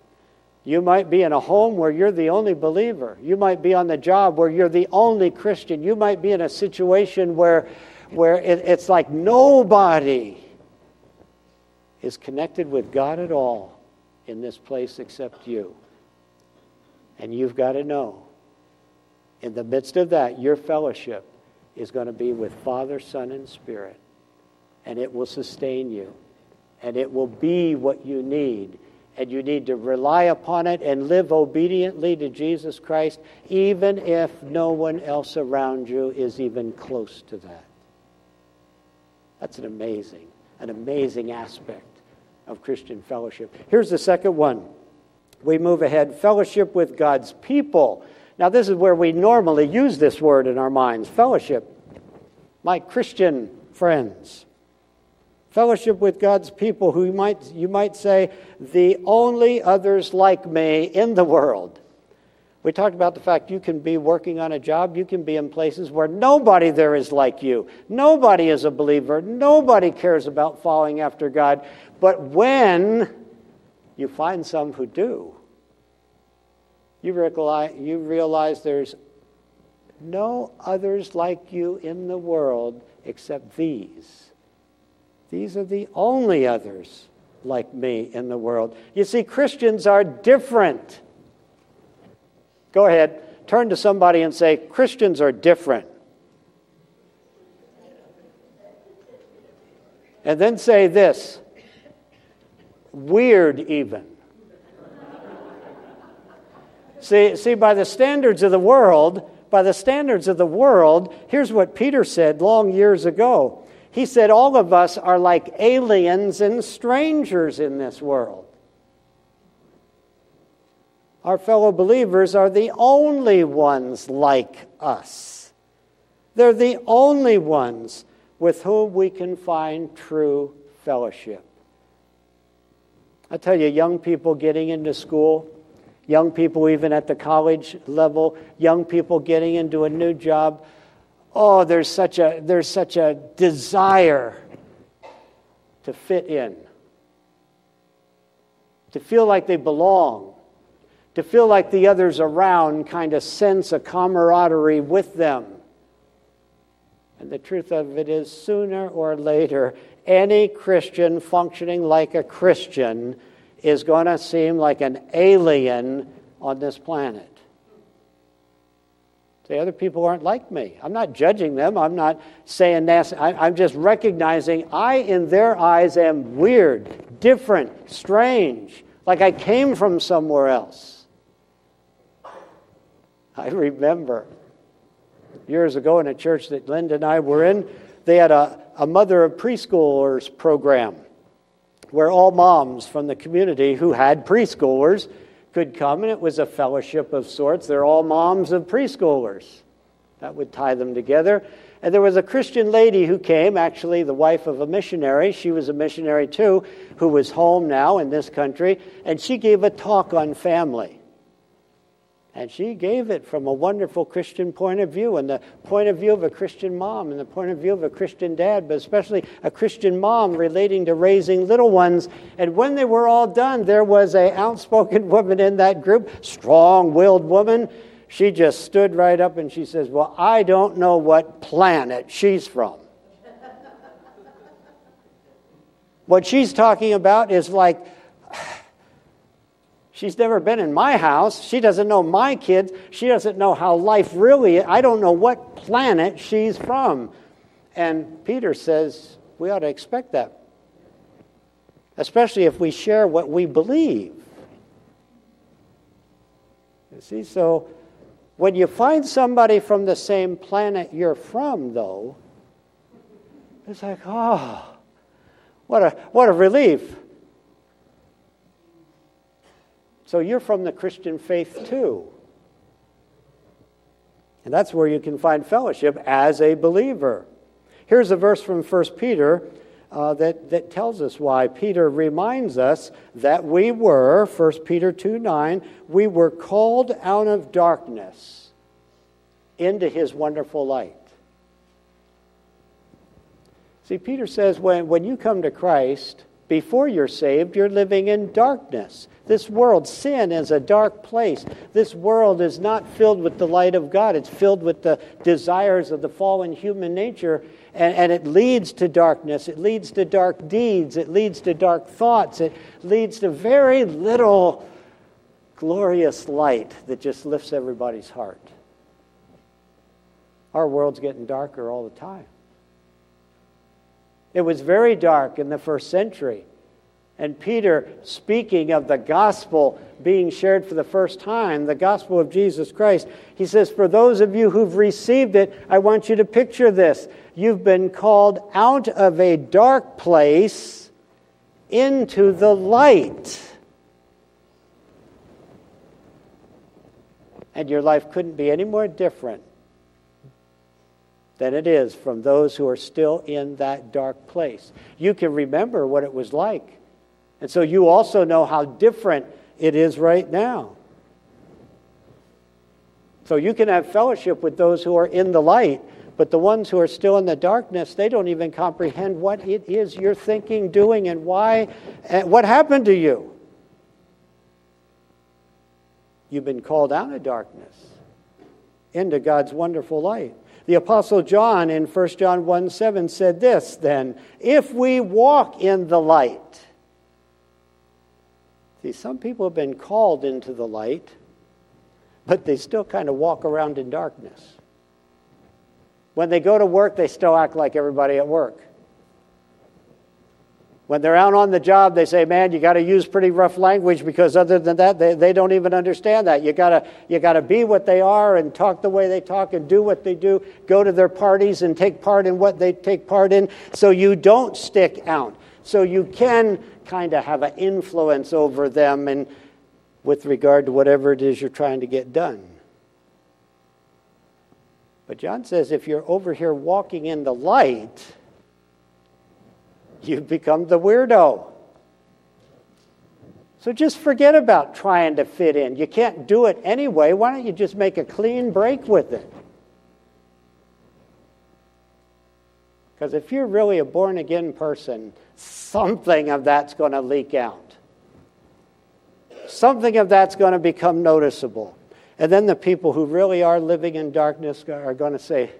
You 0.64 0.82
might 0.82 1.10
be 1.10 1.24
in 1.24 1.32
a 1.32 1.40
home 1.40 1.78
where 1.78 1.92
you're 1.92 2.12
the 2.12 2.30
only 2.30 2.54
believer. 2.54 3.18
You 3.22 3.38
might 3.38 3.62
be 3.62 3.74
on 3.74 3.88
the 3.88 3.98
job 3.98 4.38
where 4.38 4.50
you're 4.50 4.70
the 4.70 4.88
only 4.92 5.32
Christian. 5.32 5.82
You 5.82 5.96
might 5.96 6.22
be 6.22 6.32
in 6.32 6.42
a 6.42 6.50
situation 6.50 7.38
where, 7.38 7.70
where 8.10 8.36
it, 8.36 8.60
it's 8.60 8.90
like 8.90 9.10
nobody 9.10 10.38
is 12.02 12.18
connected 12.18 12.70
with 12.70 12.92
God 12.92 13.18
at 13.18 13.32
all 13.32 13.77
in 14.28 14.42
this 14.42 14.58
place 14.58 15.00
except 15.00 15.48
you. 15.48 15.74
And 17.18 17.34
you've 17.34 17.56
got 17.56 17.72
to 17.72 17.84
know, 17.84 18.24
in 19.42 19.54
the 19.54 19.63
midst 19.63 19.98
of 19.98 20.12
that, 20.12 20.40
your 20.40 20.56
fellowship 20.56 21.26
is 21.76 21.92
going 21.92 22.08
to 22.08 22.13
be 22.13 22.34
with 22.34 22.54
Father, 22.63 23.00
Son, 23.00 23.32
and 23.32 23.48
Spirit. 23.48 24.00
And 24.86 25.00
it 25.00 25.13
will 25.13 25.26
sustain 25.26 25.92
you. 25.92 26.13
And 26.82 26.98
it 26.98 27.12
will 27.12 27.28
be 27.28 27.76
what 27.76 28.06
you 28.06 28.22
need. 28.22 28.78
And 29.18 29.32
you 29.32 29.42
need 29.42 29.66
to 29.68 29.76
rely 29.76 30.24
upon 30.24 30.68
it 30.68 30.82
and 30.82 31.08
live 31.08 31.32
obediently 31.32 32.16
to 32.18 32.30
Jesus 32.30 32.78
Christ, 32.78 33.20
even 33.50 33.98
if 33.98 34.44
no 34.44 34.72
one 34.72 35.00
else 35.00 35.38
around 35.38 35.90
you 35.90 36.12
is 36.12 36.40
even 36.40 36.72
close 36.72 37.24
to 37.30 37.38
that. 37.38 37.63
That's 39.40 39.58
an 39.58 39.66
amazing, 39.66 40.28
an 40.60 40.70
amazing 40.70 41.32
aspect 41.32 41.97
of 42.48 42.62
Christian 42.62 43.02
fellowship. 43.02 43.54
Here's 43.70 43.90
the 43.90 43.98
second 43.98 44.36
one 44.36 44.68
we 45.44 45.58
move 45.58 45.82
ahead 45.82 46.16
fellowship 46.16 46.74
with 46.74 46.98
God's 46.98 47.34
people. 47.34 48.06
Now, 48.40 48.50
this 48.50 48.70
is 48.70 48.76
where 48.76 48.96
we 48.96 49.12
normally 49.12 49.68
use 49.68 49.98
this 49.98 50.22
word 50.22 50.48
in 50.48 50.58
our 50.58 50.70
minds 50.70 51.10
fellowship. 51.10 51.74
My 52.64 52.80
Christian 52.80 53.50
friends. 53.74 54.46
Fellowship 55.52 56.00
with 56.00 56.20
God's 56.20 56.52
people 56.52 56.92
who 56.92 57.06
you 57.06 57.14
might, 57.14 57.52
you 57.54 57.68
might 57.68 57.96
say, 57.96 58.32
the 58.60 58.98
only 59.06 59.62
others 59.62 60.14
like 60.14 60.46
me 60.46 60.84
in 60.84 61.16
the 61.16 61.24
world. 61.24 61.80
We 62.64 62.74
talked 62.74 62.96
about 62.96 63.16
the 63.16 63.22
fact 63.22 63.50
you 63.50 63.62
can 63.62 63.80
be 63.80 63.98
working 63.98 64.40
on 64.40 64.52
a 64.52 64.60
job, 64.60 64.98
you 64.98 65.06
can 65.06 65.24
be 65.24 65.38
in 65.38 65.50
places 65.50 65.90
where 65.90 66.08
nobody 66.08 66.70
there 66.70 66.96
is 66.96 67.14
like 67.14 67.42
you. 67.42 67.68
Nobody 67.88 68.50
is 68.50 68.66
a 68.66 68.72
believer, 68.72 69.22
nobody 69.22 69.90
cares 69.90 70.28
about 70.28 70.62
following 70.62 71.00
after 71.00 71.30
God. 71.30 71.66
But 72.00 72.22
when 72.22 73.14
you 73.96 74.08
find 74.08 74.46
some 74.46 74.74
who 74.74 74.86
do, 74.86 75.36
you 77.02 77.14
realize, 77.14 77.74
you 77.80 78.00
realize 78.00 78.64
there's 78.64 78.96
no 80.00 80.52
others 80.60 81.16
like 81.16 81.52
you 81.52 81.78
in 81.78 82.08
the 82.08 82.18
world 82.18 82.82
except 83.06 83.56
these. 83.56 84.32
These 85.30 85.58
are 85.58 85.64
the 85.64 85.88
only 85.94 86.48
others 86.48 87.08
like 87.44 87.74
me 87.74 88.10
in 88.14 88.30
the 88.30 88.38
world. 88.38 88.76
You 88.94 89.04
see, 89.04 89.24
Christians 89.24 89.88
are 89.88 90.04
different. 90.04 91.02
Go 92.72 92.86
ahead, 92.86 93.48
turn 93.48 93.70
to 93.70 93.76
somebody 93.76 94.22
and 94.22 94.34
say, 94.34 94.58
Christians 94.58 95.22
are 95.22 95.32
different. 95.32 95.88
And 100.24 100.40
then 100.40 100.58
say 100.58 100.88
this 100.88 101.40
weird, 103.06 103.60
even. 103.60 104.06
see, 107.00 107.36
see, 107.36 107.56
by 107.56 107.74
the 107.74 107.86
standards 107.86 108.44
of 108.44 108.52
the 108.52 108.60
world, 108.60 109.30
by 109.50 109.64
the 109.64 109.74
standards 109.74 110.28
of 110.28 110.38
the 110.38 110.46
world, 110.46 111.14
here's 111.28 111.52
what 111.52 111.76
Peter 111.76 112.04
said 112.04 112.42
long 112.42 112.72
years 112.72 113.06
ago. 113.06 113.64
He 113.92 114.06
said, 114.06 114.30
All 114.30 114.58
of 114.58 114.74
us 114.74 114.98
are 114.98 115.18
like 115.18 115.56
aliens 115.60 116.42
and 116.42 116.64
strangers 116.64 117.60
in 117.60 117.78
this 117.78 118.02
world. 118.02 118.46
Our 121.24 121.38
fellow 121.38 121.72
believers 121.72 122.36
are 122.36 122.50
the 122.50 122.72
only 122.76 123.44
ones 123.44 124.10
like 124.10 124.68
us. 124.80 125.52
They're 126.36 126.54
the 126.54 126.78
only 126.86 127.38
ones 127.38 128.06
with 128.40 128.62
whom 128.64 128.94
we 128.94 129.10
can 129.10 129.36
find 129.36 129.96
true 129.96 130.54
fellowship. 130.86 131.47
I 133.30 133.38
tell 133.38 133.60
you, 133.60 133.68
young 133.68 134.00
people 134.00 134.36
getting 134.36 134.70
into 134.70 134.94
school, 134.94 135.48
young 136.08 136.32
people 136.32 136.70
even 136.70 136.94
at 136.94 137.08
the 137.08 137.16
college 137.16 137.78
level, 137.86 138.38
young 138.58 138.86
people 138.86 139.20
getting 139.20 139.56
into 139.56 139.84
a 139.84 139.90
new 139.90 140.13
job, 140.13 140.66
oh, 141.36 141.63
there's 141.63 141.90
such 141.90 142.20
a, 142.20 142.40
there's 142.42 142.68
such 142.68 142.98
a 142.98 143.16
desire 143.36 144.42
to 145.84 145.94
fit 145.94 146.28
in, 146.28 146.56
to 148.92 149.00
feel 149.00 149.26
like 149.26 149.46
they 149.46 149.58
belong, 149.58 150.34
to 151.16 151.24
feel 151.24 151.48
like 151.48 151.70
the 151.70 151.88
others 151.88 152.20
around 152.20 152.88
kind 152.88 153.13
of 153.13 153.24
sense 153.24 153.72
a 153.74 153.80
camaraderie 153.80 154.82
with 154.82 155.13
them. 155.16 155.46
And 157.20 157.32
the 157.32 157.40
truth 157.40 157.72
of 157.72 157.98
it 157.98 158.10
is, 158.10 158.32
sooner 158.32 158.88
or 158.88 159.16
later, 159.16 159.76
any 160.08 160.48
Christian 160.48 161.20
functioning 161.20 161.84
like 161.84 162.15
a 162.15 162.24
Christian 162.24 163.20
is 163.62 163.84
going 163.84 164.06
to 164.06 164.17
seem 164.17 164.58
like 164.58 164.82
an 164.82 165.02
alien 165.13 166.12
on 166.41 166.60
this 166.60 166.78
planet. 166.78 167.32
The 169.48 169.60
other 169.60 169.72
people 169.72 170.06
aren't 170.06 170.24
like 170.24 170.52
me. 170.52 170.78
I'm 170.84 170.91
not 170.91 171.13
judging 171.13 171.56
them. 171.56 171.78
I'm 171.78 171.96
not 171.96 172.22
saying 172.46 172.86
nasty. 172.86 173.15
I'm 173.15 173.56
just 173.56 173.76
recognizing 173.76 174.67
I, 174.74 174.96
in 174.96 175.30
their 175.30 175.58
eyes, 175.58 175.96
am 175.96 176.36
weird, 176.36 177.20
different, 177.22 177.89
strange, 177.89 178.84
like 179.06 179.22
I 179.22 179.32
came 179.32 179.74
from 179.76 180.02
somewhere 180.02 180.50
else. 180.50 181.06
I 183.38 183.48
remember 183.50 184.26
years 185.48 185.78
ago 185.78 186.00
in 186.00 186.08
a 186.08 186.13
church 186.13 186.50
that 186.50 186.67
Linda 186.67 186.96
and 186.96 187.06
I 187.06 187.22
were 187.22 187.46
in, 187.46 187.70
they 188.08 188.15
had 188.15 188.32
a, 188.32 188.58
a 188.78 188.88
mother 188.88 189.26
of 189.26 189.34
preschoolers 189.34 190.36
program 190.38 190.96
where 191.91 192.10
all 192.10 192.32
moms 192.32 192.88
from 192.88 193.06
the 193.06 193.17
community 193.17 193.76
who 193.76 193.91
had 193.91 194.26
preschoolers 194.26 195.10
could 195.54 195.76
come, 195.76 196.04
and 196.04 196.12
it 196.12 196.22
was 196.22 196.39
a 196.39 196.46
fellowship 196.46 197.12
of 197.12 197.28
sorts. 197.28 197.67
They're 197.67 197.84
all 197.84 198.04
moms 198.04 198.54
of 198.54 198.63
preschoolers. 198.63 199.46
That 200.20 200.36
would 200.36 200.54
tie 200.54 200.76
them 200.76 200.96
together. 200.96 201.46
And 201.82 201.93
there 201.93 202.02
was 202.02 202.15
a 202.15 202.24
Christian 202.24 202.72
lady 202.72 203.06
who 203.06 203.20
came, 203.20 203.58
actually 203.58 204.04
the 204.04 204.13
wife 204.13 204.48
of 204.48 204.62
a 204.62 204.67
missionary. 204.67 205.34
She 205.34 205.52
was 205.52 205.67
a 205.67 205.74
missionary 205.74 206.28
too, 206.28 206.63
who 206.96 207.10
was 207.10 207.30
home 207.30 207.67
now 207.67 207.98
in 207.98 208.10
this 208.10 208.30
country, 208.30 208.80
and 209.04 209.20
she 209.20 209.38
gave 209.38 209.65
a 209.65 209.70
talk 209.70 210.13
on 210.13 210.34
family. 210.34 210.98
And 212.38 212.50
she 212.52 212.76
gave 212.76 213.10
it 213.10 213.26
from 213.26 213.47
a 213.47 213.52
wonderful 213.52 214.06
Christian 214.06 214.54
point 214.54 214.80
of 214.80 214.91
view, 214.91 215.17
and 215.17 215.28
the 215.28 215.41
point 215.63 215.89
of 215.89 215.97
view 215.97 216.13
of 216.13 216.21
a 216.21 216.30
Christian 216.30 216.78
mom, 216.78 217.10
and 217.10 217.19
the 217.19 217.26
point 217.26 217.50
of 217.50 217.58
view 217.58 217.73
of 217.73 217.82
a 217.82 217.89
Christian 217.89 218.36
dad, 218.36 218.67
but 218.67 218.78
especially 218.78 219.23
a 219.41 219.50
Christian 219.50 220.00
mom 220.00 220.38
relating 220.38 220.86
to 220.86 220.93
raising 220.93 221.47
little 221.47 221.71
ones. 221.71 222.10
And 222.38 222.56
when 222.56 222.76
they 222.76 222.86
were 222.86 223.08
all 223.08 223.26
done, 223.26 223.65
there 223.65 223.84
was 223.84 224.13
a 224.13 224.32
outspoken 224.36 225.10
woman 225.15 225.39
in 225.39 225.58
that 225.58 225.82
group, 225.82 226.23
strong-willed 226.23 227.26
woman. 227.26 227.69
She 228.08 228.30
just 228.30 228.62
stood 228.62 228.93
right 228.93 229.19
up 229.19 229.39
and 229.39 229.52
she 229.52 229.65
says, 229.65 229.89
"Well, 229.89 230.13
I 230.15 230.43
don't 230.43 230.78
know 230.78 230.97
what 230.97 231.41
planet 231.41 232.12
she's 232.12 232.47
from." 232.47 232.76
what 236.06 236.23
she's 236.23 236.54
talking 236.54 236.93
about 236.93 237.32
is 237.32 237.50
like 237.50 237.84
She's 239.98 240.16
never 240.16 240.40
been 240.40 240.60
in 240.60 240.74
my 240.74 240.96
house. 240.96 241.44
She 241.44 241.60
doesn't 241.60 241.88
know 241.88 242.04
my 242.04 242.36
kids. 242.36 242.72
She 242.92 243.08
doesn't 243.08 243.36
know 243.36 243.56
how 243.56 243.78
life 243.78 244.12
really 244.14 244.58
is. 244.58 244.66
I 244.68 244.82
don't 244.82 245.02
know 245.02 245.12
what 245.12 245.56
planet 245.56 246.20
she's 246.20 246.56
from. 246.56 247.10
And 247.76 248.24
Peter 248.24 248.54
says 248.54 249.18
we 249.40 249.50
ought 249.50 249.60
to 249.60 249.68
expect 249.68 250.12
that, 250.12 250.40
especially 251.98 252.44
if 252.44 252.60
we 252.60 252.70
share 252.70 253.08
what 253.08 253.28
we 253.28 253.48
believe. 253.48 254.14
You 256.94 257.02
see, 257.02 257.24
so 257.24 257.68
when 258.36 258.54
you 258.54 258.68
find 258.68 259.04
somebody 259.04 259.60
from 259.60 259.86
the 259.86 259.96
same 259.96 260.38
planet 260.38 260.94
you're 260.94 261.16
from, 261.16 261.74
though, 261.74 262.18
it's 263.68 263.82
like, 263.82 264.02
oh, 264.06 264.64
what 265.66 265.82
a, 265.82 265.90
what 266.12 266.30
a 266.30 266.34
relief. 266.34 266.96
So 270.08 270.20
you're 270.20 270.39
from 270.39 270.63
the 270.63 270.72
Christian 270.72 271.20
faith 271.20 271.67
too. 271.70 272.08
And 274.46 274.54
that's 274.54 274.74
where 274.74 274.88
you 274.88 275.02
can 275.02 275.17
find 275.17 275.46
fellowship 275.46 276.02
as 276.06 276.39
a 276.39 276.54
believer. 276.54 277.26
Here's 277.88 278.10
a 278.10 278.15
verse 278.15 278.41
from 278.41 278.63
1 278.63 278.86
Peter 278.98 279.43
uh, 279.91 280.13
that, 280.13 280.50
that 280.52 280.72
tells 280.72 281.02
us 281.02 281.20
why. 281.20 281.50
Peter 281.50 281.89
reminds 281.89 282.58
us 282.58 282.89
that 283.15 283.43
we 283.43 283.74
were, 283.74 284.26
1 284.26 284.52
Peter 284.63 284.93
2 284.93 285.20
9, 285.20 285.62
we 285.89 286.08
were 286.08 286.32
called 286.32 286.93
out 287.02 287.28
of 287.28 287.52
darkness 287.52 288.52
into 289.58 289.89
his 289.89 290.13
wonderful 290.13 290.65
light. 290.65 290.93
See, 293.84 293.98
Peter 293.98 294.26
says 294.26 294.58
when, 294.58 294.88
when 294.88 295.04
you 295.04 295.17
come 295.17 295.41
to 295.41 295.52
Christ, 295.52 296.24
before 296.48 296.88
you're 296.88 297.08
saved, 297.08 297.56
you're 297.56 297.70
living 297.70 298.08
in 298.08 298.32
darkness. 298.32 299.08
This 299.26 299.50
world, 299.50 299.88
sin, 299.88 300.32
is 300.32 300.52
a 300.52 300.60
dark 300.60 301.04
place. 301.04 301.46
This 301.74 301.94
world 301.94 302.40
is 302.40 302.60
not 302.60 302.88
filled 302.88 303.22
with 303.22 303.38
the 303.38 303.48
light 303.48 303.76
of 303.76 303.90
God, 303.90 304.16
it's 304.16 304.30
filled 304.30 304.64
with 304.64 304.82
the 304.82 305.00
desires 305.24 305.92
of 305.92 306.02
the 306.02 306.08
fallen 306.08 306.54
human 306.54 306.94
nature, 306.94 307.44
and, 307.74 307.94
and 307.96 308.12
it 308.12 308.26
leads 308.26 308.72
to 308.74 308.88
darkness. 308.88 309.50
It 309.50 309.60
leads 309.60 309.92
to 309.92 310.06
dark 310.06 310.48
deeds. 310.48 310.96
It 310.96 311.10
leads 311.10 311.42
to 311.42 311.54
dark 311.54 311.88
thoughts. 311.88 312.40
It 312.40 312.54
leads 312.82 313.20
to 313.20 313.30
very 313.30 313.84
little 313.84 314.68
glorious 315.58 316.30
light 316.30 316.74
that 316.88 317.02
just 317.02 317.26
lifts 317.26 317.52
everybody's 317.52 318.10
heart. 318.10 318.42
Our 320.54 320.68
world's 320.68 321.00
getting 321.00 321.26
darker 321.26 321.70
all 321.70 321.88
the 321.88 321.96
time. 322.00 322.26
It 324.38 324.45
was 324.45 324.62
very 324.62 324.95
dark 324.95 325.39
in 325.39 325.50
the 325.50 325.58
first 325.58 325.89
century. 325.89 326.45
And 327.17 327.39
Peter, 327.39 327.88
speaking 328.04 328.71
of 328.71 328.88
the 328.88 329.00
gospel 329.00 329.82
being 330.04 330.30
shared 330.30 330.63
for 330.63 330.76
the 330.76 330.84
first 330.84 331.19
time, 331.19 331.65
the 331.65 331.73
gospel 331.73 332.19
of 332.19 332.30
Jesus 332.30 332.71
Christ, 332.71 333.08
he 333.34 333.47
says, 333.47 333.71
For 333.71 333.88
those 333.88 334.21
of 334.21 334.36
you 334.36 334.52
who've 334.52 334.76
received 334.76 335.36
it, 335.36 335.60
I 335.67 335.80
want 335.80 336.08
you 336.08 336.15
to 336.17 336.23
picture 336.23 336.69
this. 336.69 337.08
You've 337.34 337.63
been 337.63 337.89
called 337.89 338.47
out 338.54 338.88
of 338.88 339.19
a 339.19 339.38
dark 339.38 339.97
place 339.97 340.91
into 341.71 342.32
the 342.32 342.54
light. 342.54 343.41
And 347.56 347.71
your 347.71 347.82
life 347.82 348.12
couldn't 348.12 348.38
be 348.38 348.52
any 348.52 348.65
more 348.65 348.88
different 348.88 349.41
than 351.38 351.54
it 351.54 351.67
is 351.67 351.93
from 351.93 352.21
those 352.21 352.56
who 352.56 352.67
are 352.67 352.76
still 352.76 353.23
in 353.28 353.56
that 353.58 353.91
dark 353.91 354.28
place. 354.28 354.71
You 354.97 355.13
can 355.13 355.34
remember 355.34 355.86
what 355.86 356.04
it 356.04 356.13
was 356.13 356.34
like. 356.34 356.78
And 357.41 357.50
so 357.50 357.62
you 357.62 357.88
also 357.88 358.23
know 358.23 358.45
how 358.45 358.65
different 358.65 359.26
it 359.60 359.76
is 359.76 360.00
right 360.00 360.30
now. 360.30 360.76
So 363.26 363.36
you 363.36 363.54
can 363.54 363.67
have 363.67 363.91
fellowship 363.91 364.41
with 364.41 364.58
those 364.58 364.84
who 364.84 364.95
are 364.95 365.06
in 365.06 365.32
the 365.32 365.41
light, 365.41 365.82
but 366.15 366.32
the 366.32 366.39
ones 366.39 366.69
who 366.69 366.80
are 366.80 366.88
still 366.88 367.17
in 367.17 367.26
the 367.26 367.36
darkness, 367.36 367.93
they 367.93 368.10
don't 368.10 368.30
even 368.30 368.52
comprehend 368.52 369.19
what 369.19 369.45
it 369.47 369.67
is 369.67 369.95
you're 369.95 370.15
thinking, 370.15 370.71
doing, 370.71 371.10
and 371.10 371.26
why, 371.26 371.67
and 372.06 372.32
what 372.32 372.45
happened 372.45 372.86
to 372.86 372.95
you. 372.95 373.34
You've 376.30 376.45
been 376.45 376.62
called 376.62 376.91
out 376.91 377.13
of 377.13 377.21
darkness 377.21 377.88
into 378.93 379.19
God's 379.19 379.54
wonderful 379.54 380.02
light. 380.02 380.34
The 380.68 380.76
Apostle 380.76 381.22
John 381.22 381.70
in 381.70 381.86
1 381.86 382.08
John 382.10 382.46
1 382.46 382.70
7 382.70 383.10
said 383.10 383.40
this 383.40 383.78
then, 383.78 384.20
if 384.40 384.74
we 384.74 385.00
walk 385.00 385.62
in 385.62 385.88
the 385.88 386.00
light. 386.00 386.66
See, 388.84 388.92
some 388.92 389.18
people 389.18 389.48
have 389.48 389.56
been 389.56 389.76
called 389.76 390.24
into 390.24 390.54
the 390.54 390.68
light, 390.68 391.10
but 392.26 392.46
they 392.46 392.58
still 392.58 392.84
kind 392.84 393.08
of 393.10 393.16
walk 393.16 393.46
around 393.46 393.78
in 393.78 393.90
darkness. 393.90 394.58
When 396.14 396.30
they 396.30 396.42
go 396.42 396.58
to 396.58 396.66
work, 396.66 396.98
they 396.98 397.08
still 397.08 397.36
act 397.36 397.56
like 397.56 397.76
everybody 397.76 398.18
at 398.18 398.28
work. 398.28 398.62
When 400.88 401.02
they're 401.02 401.17
out 401.17 401.34
on 401.34 401.52
the 401.52 401.60
job, 401.60 401.95
they 401.95 402.06
say, 402.06 402.23
man, 402.23 402.54
you 402.54 402.60
got 402.60 402.73
to 402.73 402.82
use 402.82 403.06
pretty 403.06 403.30
rough 403.30 403.58
language 403.58 404.06
because 404.06 404.38
other 404.38 404.58
than 404.58 404.78
that, 404.78 404.97
they, 404.97 405.15
they 405.15 405.34
don't 405.34 405.52
even 405.52 405.73
understand 405.73 406.28
that. 406.28 406.43
You 406.43 406.54
got 406.54 406.88
you 407.10 407.19
to 407.19 407.41
be 407.41 407.65
what 407.65 407.86
they 407.86 408.00
are 408.00 408.38
and 408.38 408.56
talk 408.56 408.82
the 408.82 408.89
way 408.89 409.10
they 409.10 409.19
talk 409.19 409.52
and 409.52 409.67
do 409.67 409.84
what 409.84 410.06
they 410.06 410.15
do, 410.15 410.41
go 410.65 410.86
to 410.86 410.93
their 410.93 411.10
parties 411.10 411.62
and 411.62 411.76
take 411.76 412.02
part 412.02 412.26
in 412.26 412.39
what 412.39 412.58
they 412.58 412.71
take 412.71 413.06
part 413.06 413.34
in 413.34 413.50
so 413.73 413.89
you 413.89 414.15
don't 414.15 414.56
stick 414.56 415.06
out. 415.08 415.36
So 415.63 415.84
you 415.84 416.06
can 416.06 416.63
kind 416.86 417.12
of 417.12 417.26
have 417.26 417.43
an 417.43 417.54
influence 417.58 418.32
over 418.32 418.69
them 418.69 419.10
and 419.10 419.28
with 420.06 420.26
regard 420.26 420.67
to 420.67 420.71
whatever 420.71 421.12
it 421.12 421.21
is 421.21 421.41
you're 421.41 421.50
trying 421.50 421.82
to 421.82 421.88
get 421.88 422.13
done. 422.13 422.47
But 425.06 425.17
John 425.17 425.43
says 425.43 425.73
if 425.73 425.86
you're 425.86 426.10
over 426.10 426.34
here 426.34 426.54
walking 426.54 427.08
in 427.08 427.26
the 427.26 427.34
light, 427.34 428.15
you've 430.04 430.28
become 430.28 430.68
the 430.68 430.80
weirdo. 430.80 431.52
So 433.60 433.74
just 433.74 433.98
forget 433.98 434.36
about 434.36 434.76
trying 434.76 435.16
to 435.18 435.26
fit 435.26 435.56
in. 435.56 435.76
You 435.76 435.88
can't 435.88 436.28
do 436.28 436.46
it 436.46 436.60
anyway. 436.64 437.14
Why 437.14 437.32
don't 437.32 437.46
you 437.46 437.52
just 437.52 437.76
make 437.76 437.98
a 437.98 438.06
clean 438.06 438.52
break 438.52 438.88
with 438.88 439.12
it? 439.12 439.32
Because 442.94 443.14
if 443.14 443.32
you're 443.32 443.46
really 443.46 443.78
a 443.80 443.86
born 443.86 444.18
again 444.18 444.54
person, 444.54 445.14
something 445.36 446.30
of 446.30 446.44
that's 446.44 446.74
going 446.74 446.94
to 446.94 447.02
leak 447.02 447.34
out. 447.34 447.76
Something 449.48 449.98
of 449.98 450.10
that's 450.10 450.36
going 450.36 450.54
to 450.54 450.60
become 450.60 451.04
noticeable. 451.04 451.78
And 452.20 452.32
then 452.32 452.48
the 452.48 452.56
people 452.56 452.94
who 452.94 453.06
really 453.06 453.44
are 453.44 453.60
living 453.60 453.96
in 453.96 454.12
darkness 454.12 454.66
are 454.68 454.94
going 454.94 455.14
to 455.14 455.20
say, 455.20 455.52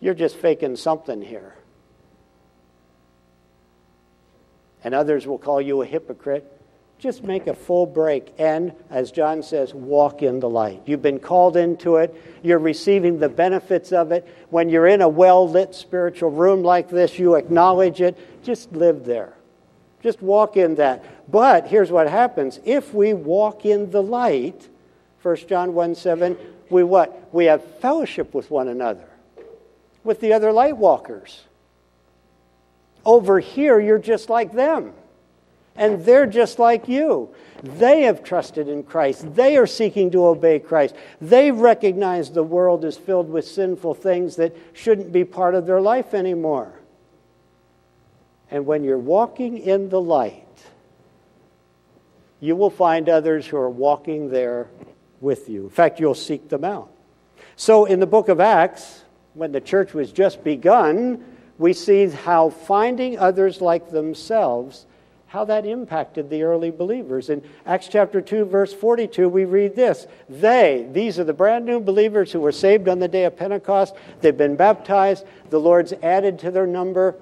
You're 0.00 0.14
just 0.14 0.36
faking 0.36 0.76
something 0.76 1.22
here. 1.22 1.54
And 4.84 4.94
others 4.94 5.26
will 5.26 5.38
call 5.38 5.60
you 5.60 5.82
a 5.82 5.86
hypocrite. 5.86 6.50
Just 6.98 7.24
make 7.24 7.46
a 7.48 7.54
full 7.54 7.86
break 7.86 8.32
and, 8.38 8.72
as 8.88 9.10
John 9.10 9.42
says, 9.42 9.74
walk 9.74 10.22
in 10.22 10.40
the 10.40 10.48
light. 10.48 10.82
You've 10.86 11.02
been 11.02 11.18
called 11.18 11.56
into 11.56 11.96
it. 11.96 12.14
You're 12.42 12.58
receiving 12.58 13.18
the 13.18 13.28
benefits 13.28 13.92
of 13.92 14.12
it. 14.12 14.26
When 14.50 14.68
you're 14.68 14.86
in 14.86 15.02
a 15.02 15.08
well 15.08 15.48
lit 15.48 15.74
spiritual 15.74 16.30
room 16.30 16.62
like 16.62 16.88
this, 16.88 17.18
you 17.18 17.34
acknowledge 17.34 18.00
it. 18.00 18.16
Just 18.44 18.72
live 18.72 19.04
there. 19.04 19.34
Just 20.02 20.22
walk 20.22 20.56
in 20.56 20.76
that. 20.76 21.30
But 21.30 21.66
here's 21.66 21.90
what 21.90 22.08
happens 22.08 22.60
if 22.64 22.94
we 22.94 23.14
walk 23.14 23.64
in 23.64 23.90
the 23.90 24.02
light, 24.02 24.68
1 25.22 25.36
John 25.48 25.74
1 25.74 25.94
7, 25.94 26.36
we 26.70 26.84
what? 26.84 27.28
We 27.32 27.46
have 27.46 27.64
fellowship 27.80 28.34
with 28.34 28.50
one 28.50 28.68
another, 28.68 29.08
with 30.04 30.20
the 30.20 30.32
other 30.32 30.52
light 30.52 30.76
walkers. 30.76 31.44
Over 33.04 33.40
here, 33.40 33.80
you're 33.80 33.98
just 33.98 34.30
like 34.30 34.52
them. 34.52 34.92
And 35.76 36.04
they're 36.04 36.26
just 36.26 36.58
like 36.58 36.88
you. 36.88 37.34
They 37.62 38.02
have 38.02 38.22
trusted 38.22 38.68
in 38.68 38.84
Christ. 38.84 39.34
They 39.34 39.56
are 39.56 39.66
seeking 39.66 40.10
to 40.12 40.26
obey 40.26 40.58
Christ. 40.58 40.94
They 41.20 41.50
recognize 41.50 42.30
the 42.30 42.42
world 42.42 42.84
is 42.84 42.96
filled 42.96 43.28
with 43.28 43.46
sinful 43.46 43.94
things 43.94 44.36
that 44.36 44.56
shouldn't 44.72 45.12
be 45.12 45.24
part 45.24 45.54
of 45.54 45.66
their 45.66 45.80
life 45.80 46.14
anymore. 46.14 46.72
And 48.50 48.66
when 48.66 48.84
you're 48.84 48.98
walking 48.98 49.58
in 49.58 49.88
the 49.88 50.00
light, 50.00 50.42
you 52.40 52.54
will 52.54 52.70
find 52.70 53.08
others 53.08 53.46
who 53.46 53.56
are 53.56 53.70
walking 53.70 54.30
there 54.30 54.68
with 55.20 55.48
you. 55.48 55.64
In 55.64 55.70
fact, 55.70 55.98
you'll 55.98 56.14
seek 56.14 56.50
them 56.50 56.62
out. 56.62 56.90
So 57.56 57.86
in 57.86 57.98
the 57.98 58.06
book 58.06 58.28
of 58.28 58.38
Acts, 58.40 59.02
when 59.32 59.50
the 59.52 59.60
church 59.60 59.94
was 59.94 60.12
just 60.12 60.44
begun, 60.44 61.24
we 61.58 61.72
see 61.72 62.06
how 62.06 62.50
finding 62.50 63.18
others 63.18 63.60
like 63.60 63.90
themselves 63.90 64.86
how 65.34 65.44
that 65.44 65.66
impacted 65.66 66.30
the 66.30 66.44
early 66.44 66.70
believers. 66.70 67.28
In 67.28 67.42
Acts 67.66 67.88
chapter 67.88 68.20
2, 68.20 68.44
verse 68.44 68.72
42, 68.72 69.28
we 69.28 69.44
read 69.44 69.74
this. 69.74 70.06
They, 70.28 70.86
these 70.92 71.18
are 71.18 71.24
the 71.24 71.32
brand 71.32 71.66
new 71.66 71.80
believers 71.80 72.30
who 72.30 72.38
were 72.38 72.52
saved 72.52 72.88
on 72.88 73.00
the 73.00 73.08
day 73.08 73.24
of 73.24 73.36
Pentecost, 73.36 73.96
they've 74.20 74.36
been 74.36 74.54
baptized, 74.54 75.24
the 75.50 75.58
Lord's 75.58 75.92
added 76.04 76.38
to 76.38 76.52
their 76.52 76.68
number 76.68 77.16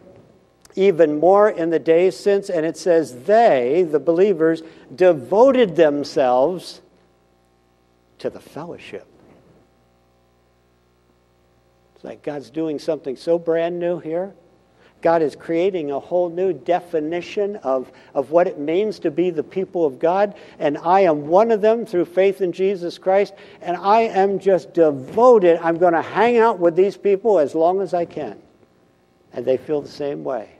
even 0.75 1.21
more 1.21 1.49
in 1.49 1.71
the 1.71 1.79
days 1.79 2.15
since, 2.15 2.51
and 2.51 2.67
it 2.67 2.77
says, 2.77 3.25
They, 3.25 3.87
the 3.91 3.99
believers, 3.99 4.63
devoted 4.95 5.77
themselves 5.77 6.83
to 8.19 8.29
the 8.29 8.41
fellowship 8.41 9.07
like 12.03 12.23
God's 12.23 12.51
doing 12.51 12.79
something 12.79 13.17
so 13.17 13.39
brand 13.39 13.79
new 13.79 13.99
here. 13.99 14.35
God 15.03 15.21
is 15.21 15.35
creating 15.35 15.91
a 15.91 15.99
whole 15.99 16.31
new 16.31 16.53
definition 16.53 17.57
of, 17.57 17.91
of 18.15 18.31
what 18.31 18.47
it 18.47 18.59
means 18.59 19.01
to 19.01 19.11
be 19.11 19.31
the 19.31 19.43
people 19.43 19.85
of 19.85 19.99
God. 19.99 20.35
And 20.61 20.79
I 20.79 21.01
am 21.01 21.27
one 21.27 21.51
of 21.51 21.61
them 21.61 21.85
through 21.85 22.05
faith 22.05 22.41
in 22.41 22.53
Jesus 22.53 22.99
Christ. 22.99 23.35
And 23.61 23.77
I 23.77 24.03
am 24.03 24.39
just 24.39 24.73
devoted. 24.73 25.59
I'm 25.61 25.79
going 25.79 25.93
to 25.93 26.03
hang 26.03 26.39
out 26.39 26.61
with 26.61 26.77
these 26.77 26.97
people 26.97 27.41
as 27.41 27.55
long 27.55 27.83
as 27.83 27.93
I 27.93 28.05
can. 28.05 28.41
And 29.33 29.45
they 29.45 29.57
feel 29.57 29.83
the 29.83 29.89
same 29.89 30.23
way. 30.23 30.51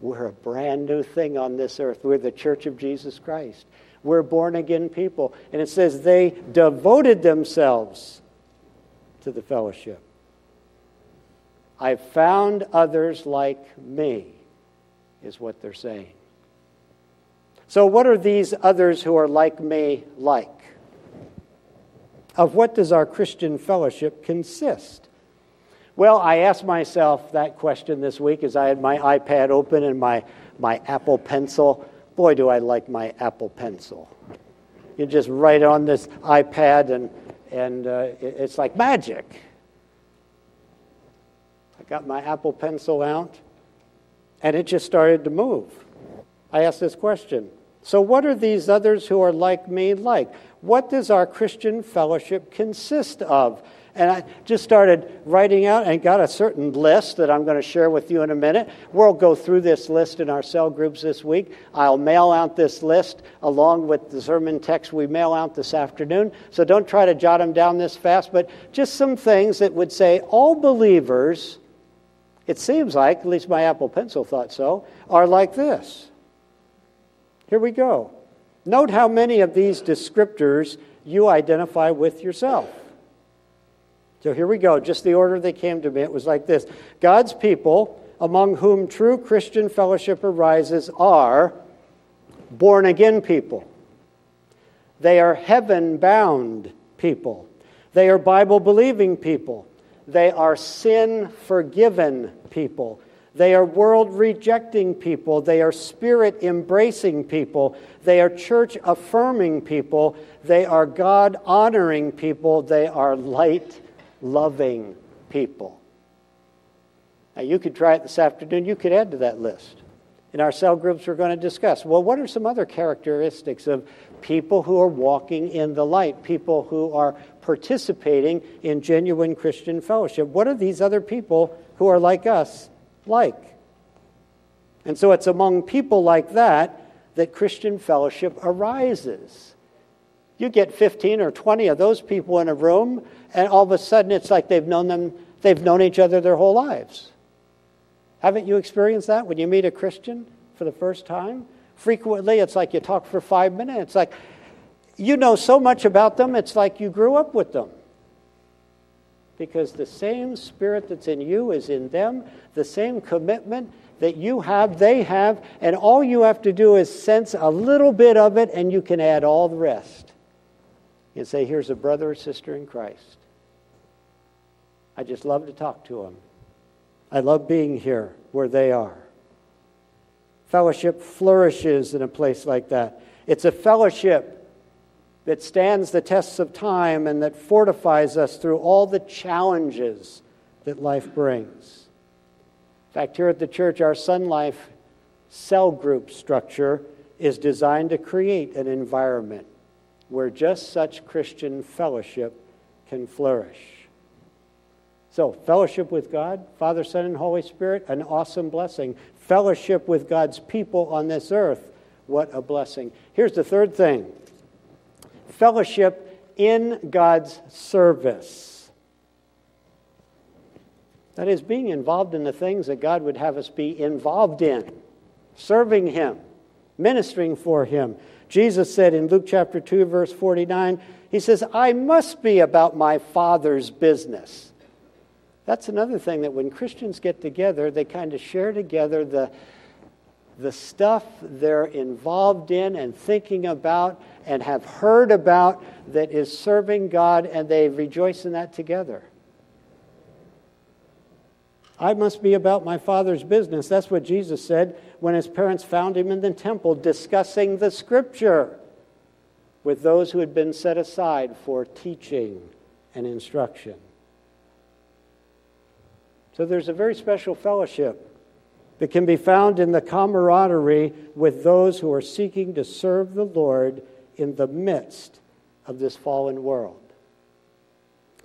We're 0.00 0.26
a 0.26 0.32
brand 0.32 0.86
new 0.86 1.02
thing 1.02 1.36
on 1.36 1.56
this 1.56 1.78
earth. 1.78 2.00
We're 2.02 2.18
the 2.18 2.32
church 2.32 2.64
of 2.64 2.78
Jesus 2.78 3.18
Christ. 3.18 3.66
We're 4.02 4.22
born 4.22 4.56
again 4.56 4.88
people. 4.88 5.34
And 5.52 5.60
it 5.60 5.68
says 5.68 6.02
they 6.02 6.34
devoted 6.52 7.22
themselves 7.22 8.22
to 9.22 9.30
the 9.30 9.42
fellowship. 9.42 10.00
I've 11.78 12.00
found 12.00 12.64
others 12.72 13.26
like 13.26 13.78
me, 13.78 14.26
is 15.22 15.38
what 15.38 15.60
they're 15.60 15.74
saying. 15.74 16.12
So, 17.68 17.84
what 17.84 18.06
are 18.06 18.16
these 18.16 18.54
others 18.62 19.02
who 19.02 19.16
are 19.16 19.28
like 19.28 19.60
me 19.60 20.04
like? 20.16 20.48
Of 22.36 22.54
what 22.54 22.74
does 22.74 22.92
our 22.92 23.04
Christian 23.04 23.58
fellowship 23.58 24.24
consist? 24.24 25.08
Well, 25.96 26.18
I 26.18 26.38
asked 26.38 26.64
myself 26.64 27.32
that 27.32 27.56
question 27.56 28.00
this 28.00 28.20
week 28.20 28.44
as 28.44 28.54
I 28.54 28.68
had 28.68 28.80
my 28.80 28.98
iPad 28.98 29.48
open 29.50 29.82
and 29.82 29.98
my, 29.98 30.24
my 30.58 30.80
Apple 30.86 31.18
Pencil. 31.18 31.88
Boy, 32.14 32.34
do 32.34 32.48
I 32.48 32.58
like 32.58 32.88
my 32.88 33.14
Apple 33.18 33.48
Pencil. 33.48 34.08
You 34.98 35.06
just 35.06 35.28
write 35.28 35.62
on 35.62 35.84
this 35.86 36.06
iPad, 36.22 36.90
and, 36.90 37.10
and 37.50 37.86
uh, 37.86 38.08
it's 38.20 38.58
like 38.58 38.76
magic 38.76 39.42
got 41.88 42.06
my 42.06 42.20
Apple 42.20 42.52
Pencil 42.52 43.02
out, 43.02 43.38
and 44.42 44.56
it 44.56 44.66
just 44.66 44.86
started 44.86 45.24
to 45.24 45.30
move. 45.30 45.70
I 46.52 46.62
asked 46.62 46.80
this 46.80 46.94
question 46.94 47.50
So, 47.82 48.00
what 48.00 48.26
are 48.26 48.34
these 48.34 48.68
others 48.68 49.06
who 49.06 49.20
are 49.20 49.32
like 49.32 49.68
me 49.68 49.94
like? 49.94 50.32
What 50.60 50.90
does 50.90 51.10
our 51.10 51.26
Christian 51.26 51.82
fellowship 51.82 52.50
consist 52.50 53.22
of? 53.22 53.62
And 53.94 54.10
I 54.10 54.24
just 54.44 54.62
started 54.62 55.10
writing 55.24 55.64
out 55.64 55.86
and 55.86 56.02
got 56.02 56.20
a 56.20 56.28
certain 56.28 56.72
list 56.72 57.16
that 57.16 57.30
I'm 57.30 57.44
going 57.44 57.56
to 57.56 57.62
share 57.62 57.88
with 57.88 58.10
you 58.10 58.20
in 58.20 58.30
a 58.30 58.34
minute. 58.34 58.68
We'll 58.92 59.14
go 59.14 59.34
through 59.34 59.62
this 59.62 59.88
list 59.88 60.20
in 60.20 60.28
our 60.28 60.42
cell 60.42 60.68
groups 60.68 61.00
this 61.00 61.24
week. 61.24 61.52
I'll 61.72 61.96
mail 61.96 62.30
out 62.30 62.56
this 62.56 62.82
list 62.82 63.22
along 63.40 63.88
with 63.88 64.10
the 64.10 64.20
sermon 64.20 64.60
text 64.60 64.92
we 64.92 65.06
mail 65.06 65.32
out 65.32 65.54
this 65.54 65.72
afternoon. 65.72 66.30
So 66.50 66.62
don't 66.62 66.86
try 66.86 67.06
to 67.06 67.14
jot 67.14 67.40
them 67.40 67.54
down 67.54 67.78
this 67.78 67.96
fast, 67.96 68.32
but 68.32 68.50
just 68.70 68.96
some 68.96 69.16
things 69.16 69.60
that 69.60 69.72
would 69.72 69.90
say 69.90 70.20
all 70.28 70.54
believers 70.54 71.58
it 72.46 72.58
seems 72.58 72.94
like, 72.94 73.20
at 73.20 73.26
least 73.26 73.48
my 73.48 73.62
Apple 73.62 73.88
Pencil 73.88 74.24
thought 74.24 74.52
so, 74.52 74.86
are 75.10 75.26
like 75.26 75.54
this. 75.54 76.08
Here 77.48 77.58
we 77.58 77.70
go. 77.70 78.10
Note 78.64 78.90
how 78.90 79.08
many 79.08 79.40
of 79.40 79.54
these 79.54 79.82
descriptors 79.82 80.76
you 81.04 81.28
identify 81.28 81.90
with 81.90 82.22
yourself. 82.22 82.68
So 84.22 84.32
here 84.32 84.46
we 84.46 84.58
go, 84.58 84.80
just 84.80 85.04
the 85.04 85.14
order 85.14 85.38
they 85.38 85.52
came 85.52 85.82
to 85.82 85.90
me. 85.90 86.02
It 86.02 86.12
was 86.12 86.26
like 86.26 86.46
this 86.46 86.66
God's 87.00 87.32
people, 87.32 88.02
among 88.20 88.56
whom 88.56 88.88
true 88.88 89.18
Christian 89.18 89.68
fellowship 89.68 90.24
arises, 90.24 90.90
are 90.98 91.52
born 92.50 92.86
again 92.86 93.20
people. 93.20 93.70
They 94.98 95.20
are 95.20 95.34
heaven 95.34 95.98
bound 95.98 96.72
people. 96.96 97.48
They 97.92 98.08
are 98.08 98.18
Bible 98.18 98.60
believing 98.60 99.16
people. 99.16 99.68
They 100.06 100.30
are 100.30 100.56
sin 100.56 101.28
forgiven 101.46 102.32
people. 102.50 103.00
They 103.34 103.54
are 103.54 103.64
world 103.64 104.14
rejecting 104.14 104.94
people. 104.94 105.42
They 105.42 105.60
are 105.60 105.72
spirit 105.72 106.42
embracing 106.42 107.24
people. 107.24 107.76
They 108.02 108.20
are 108.20 108.30
church 108.30 108.78
affirming 108.82 109.60
people. 109.60 110.16
They 110.42 110.64
are 110.64 110.86
God 110.86 111.36
honoring 111.44 112.12
people. 112.12 112.62
They 112.62 112.86
are 112.86 113.14
light 113.14 113.80
loving 114.22 114.96
people. 115.28 115.80
Now, 117.36 117.42
you 117.42 117.58
could 117.58 117.76
try 117.76 117.94
it 117.94 118.02
this 118.04 118.18
afternoon. 118.18 118.64
You 118.64 118.76
could 118.76 118.92
add 118.92 119.10
to 119.10 119.18
that 119.18 119.38
list. 119.38 119.82
In 120.32 120.40
our 120.40 120.52
cell 120.52 120.76
groups, 120.76 121.06
we're 121.06 121.14
going 121.14 121.30
to 121.30 121.36
discuss 121.36 121.84
well, 121.84 122.02
what 122.02 122.18
are 122.18 122.26
some 122.26 122.46
other 122.46 122.64
characteristics 122.64 123.66
of 123.66 123.86
people 124.22 124.62
who 124.62 124.80
are 124.80 124.88
walking 124.88 125.48
in 125.48 125.74
the 125.74 125.84
light, 125.84 126.22
people 126.22 126.64
who 126.64 126.92
are 126.92 127.14
participating 127.46 128.42
in 128.64 128.82
genuine 128.82 129.36
Christian 129.36 129.80
fellowship? 129.80 130.26
What 130.26 130.48
are 130.48 130.54
these 130.54 130.80
other 130.80 131.00
people 131.00 131.56
who 131.76 131.86
are 131.86 132.00
like 132.00 132.26
us 132.26 132.68
like? 133.06 133.40
And 134.84 134.98
so 134.98 135.12
it's 135.12 135.28
among 135.28 135.62
people 135.62 136.02
like 136.02 136.32
that 136.32 136.82
that 137.14 137.32
Christian 137.32 137.78
fellowship 137.78 138.36
arises. 138.42 139.54
You 140.38 140.48
get 140.48 140.74
15 140.74 141.20
or 141.20 141.30
20 141.30 141.68
of 141.68 141.78
those 141.78 142.02
people 142.02 142.40
in 142.40 142.48
a 142.48 142.54
room, 142.54 143.06
and 143.32 143.48
all 143.48 143.62
of 143.62 143.70
a 143.70 143.78
sudden 143.78 144.10
it's 144.10 144.30
like 144.30 144.48
they've 144.48 144.66
known 144.66 144.88
them, 144.88 145.14
they've 145.40 145.62
known 145.62 145.80
each 145.80 146.00
other 146.00 146.20
their 146.20 146.36
whole 146.36 146.54
lives. 146.54 147.12
Haven't 148.18 148.48
you 148.48 148.56
experienced 148.56 149.06
that 149.06 149.26
when 149.26 149.38
you 149.38 149.46
meet 149.46 149.64
a 149.64 149.70
Christian 149.70 150.26
for 150.56 150.64
the 150.64 150.72
first 150.72 151.06
time? 151.06 151.46
Frequently, 151.76 152.40
it's 152.40 152.56
like 152.56 152.74
you 152.74 152.80
talk 152.80 153.06
for 153.06 153.20
five 153.20 153.52
minutes. 153.52 153.82
It's 153.82 153.94
like 153.94 154.12
you 154.96 155.16
know 155.16 155.36
so 155.36 155.60
much 155.60 155.84
about 155.84 156.16
them, 156.16 156.34
it's 156.34 156.56
like 156.56 156.80
you 156.80 156.90
grew 156.90 157.16
up 157.16 157.34
with 157.34 157.52
them. 157.52 157.68
Because 159.38 159.72
the 159.72 159.86
same 159.86 160.36
spirit 160.36 160.88
that's 160.88 161.08
in 161.08 161.20
you 161.20 161.52
is 161.52 161.68
in 161.68 161.90
them, 161.90 162.24
the 162.54 162.64
same 162.64 163.00
commitment 163.00 163.70
that 164.00 164.16
you 164.16 164.40
have, 164.40 164.78
they 164.78 165.02
have, 165.02 165.42
and 165.60 165.76
all 165.76 166.02
you 166.02 166.22
have 166.22 166.42
to 166.42 166.52
do 166.52 166.76
is 166.76 167.02
sense 167.02 167.34
a 167.38 167.50
little 167.50 167.92
bit 167.92 168.16
of 168.16 168.36
it, 168.36 168.50
and 168.52 168.72
you 168.72 168.82
can 168.82 169.00
add 169.00 169.24
all 169.24 169.48
the 169.48 169.56
rest. 169.56 170.12
And 171.14 171.26
say, 171.26 171.44
Here's 171.44 171.70
a 171.70 171.74
brother 171.74 172.10
or 172.10 172.14
sister 172.14 172.54
in 172.54 172.66
Christ. 172.66 173.16
I 174.96 175.02
just 175.02 175.24
love 175.24 175.46
to 175.46 175.52
talk 175.52 175.84
to 175.86 176.02
them. 176.02 176.16
I 177.10 177.20
love 177.20 177.48
being 177.48 177.78
here 177.78 178.14
where 178.32 178.48
they 178.48 178.72
are. 178.72 178.96
Fellowship 180.48 181.02
flourishes 181.02 181.94
in 181.94 182.02
a 182.02 182.08
place 182.08 182.46
like 182.46 182.68
that. 182.68 183.02
It's 183.26 183.44
a 183.44 183.52
fellowship 183.52 184.35
that 185.26 185.42
stands 185.42 185.90
the 185.90 186.00
tests 186.00 186.38
of 186.38 186.52
time 186.52 187.06
and 187.06 187.22
that 187.22 187.36
fortifies 187.36 188.16
us 188.16 188.36
through 188.36 188.58
all 188.58 188.86
the 188.86 189.00
challenges 189.00 190.22
that 190.64 190.82
life 190.82 191.14
brings. 191.14 191.86
In 192.90 192.94
fact, 192.94 193.16
here 193.16 193.28
at 193.28 193.38
the 193.38 193.46
church, 193.46 193.80
our 193.80 193.94
Son 193.94 194.26
Life 194.26 194.70
cell 195.28 195.70
group 195.70 196.10
structure 196.10 196.80
is 197.18 197.38
designed 197.38 197.90
to 197.90 197.98
create 197.98 198.54
an 198.54 198.66
environment 198.68 199.46
where 200.08 200.30
just 200.30 200.72
such 200.72 201.04
Christian 201.04 201.62
fellowship 201.62 202.40
can 202.88 203.06
flourish. 203.06 203.58
So, 205.10 205.32
fellowship 205.32 205.90
with 205.90 206.12
God, 206.12 206.46
Father, 206.58 206.84
Son, 206.84 207.04
and 207.04 207.16
Holy 207.16 207.42
Spirit, 207.42 207.86
an 207.88 208.02
awesome 208.02 208.50
blessing. 208.50 208.94
Fellowship 209.18 209.88
with 209.88 210.08
God's 210.08 210.38
people 210.38 210.88
on 210.92 211.08
this 211.08 211.32
earth, 211.32 211.72
what 212.06 212.28
a 212.32 212.42
blessing. 212.42 212.92
Here's 213.14 213.32
the 213.32 213.42
third 213.42 213.74
thing 213.74 214.12
fellowship 215.38 216.32
in 216.36 216.90
God's 216.90 217.40
service. 217.48 218.70
That 221.14 221.28
is, 221.28 221.40
being 221.40 221.68
involved 221.68 222.14
in 222.14 222.24
the 222.24 222.32
things 222.32 222.66
that 222.66 222.80
God 222.80 223.02
would 223.02 223.16
have 223.16 223.38
us 223.38 223.48
be 223.48 223.78
involved 223.80 224.42
in, 224.42 224.70
serving 225.34 225.88
Him, 225.88 226.18
ministering 226.76 227.36
for 227.36 227.64
Him. 227.64 227.96
Jesus 228.28 228.74
said 228.74 228.92
in 228.92 229.06
Luke 229.08 229.24
chapter 229.26 229.58
2, 229.58 229.86
verse 229.86 230.12
49, 230.12 230.80
He 231.10 231.20
says, 231.20 231.42
I 231.54 231.72
must 231.72 232.22
be 232.22 232.40
about 232.40 232.76
my 232.76 232.98
Father's 232.98 233.70
business. 233.70 234.52
That's 235.46 235.68
another 235.68 235.98
thing 235.98 236.22
that 236.22 236.32
when 236.32 236.50
Christians 236.50 237.00
get 237.00 237.22
together, 237.22 237.70
they 237.70 237.84
kind 237.84 238.12
of 238.12 238.20
share 238.20 238.52
together 238.52 239.04
the, 239.04 239.30
the 240.38 240.52
stuff 240.52 241.04
they're 241.22 241.64
involved 241.64 242.50
in 242.50 242.76
and 242.76 242.94
thinking 242.94 243.46
about 243.46 244.02
and 244.26 244.42
have 244.42 244.64
heard 244.64 245.10
about 245.10 245.64
that 245.92 246.10
is 246.10 246.36
serving 246.36 246.88
God, 246.88 247.26
and 247.26 247.48
they 247.48 247.68
rejoice 247.68 248.24
in 248.24 248.32
that 248.32 248.52
together. 248.52 249.04
I 251.78 251.94
must 251.94 252.22
be 252.22 252.34
about 252.34 252.64
my 252.64 252.78
Father's 252.78 253.22
business. 253.22 253.68
That's 253.68 253.90
what 253.90 254.02
Jesus 254.02 254.44
said 254.44 254.76
when 255.00 255.14
his 255.14 255.28
parents 255.28 255.62
found 255.62 255.96
him 255.96 256.10
in 256.10 256.20
the 256.20 256.32
temple 256.32 256.74
discussing 256.74 257.58
the 257.58 257.70
Scripture 257.70 258.58
with 259.62 259.82
those 259.82 260.10
who 260.10 260.18
had 260.20 260.34
been 260.34 260.52
set 260.52 260.78
aside 260.78 261.36
for 261.44 261.64
teaching 261.64 262.40
and 262.94 263.06
instruction. 263.06 263.74
So 266.32 266.46
there's 266.46 266.68
a 266.68 266.72
very 266.72 266.94
special 266.94 267.34
fellowship 267.34 268.15
that 268.78 268.90
can 268.90 269.06
be 269.06 269.16
found 269.16 269.58
in 269.58 269.72
the 269.72 269.80
camaraderie 269.80 270.92
with 271.14 271.42
those 271.42 271.80
who 271.80 271.92
are 271.92 272.02
seeking 272.02 272.54
to 272.54 272.64
serve 272.64 273.14
the 273.14 273.24
Lord 273.24 273.82
in 274.16 274.36
the 274.36 274.46
midst 274.46 275.20
of 275.66 275.78
this 275.78 275.96
fallen 275.96 276.42
world. 276.42 276.80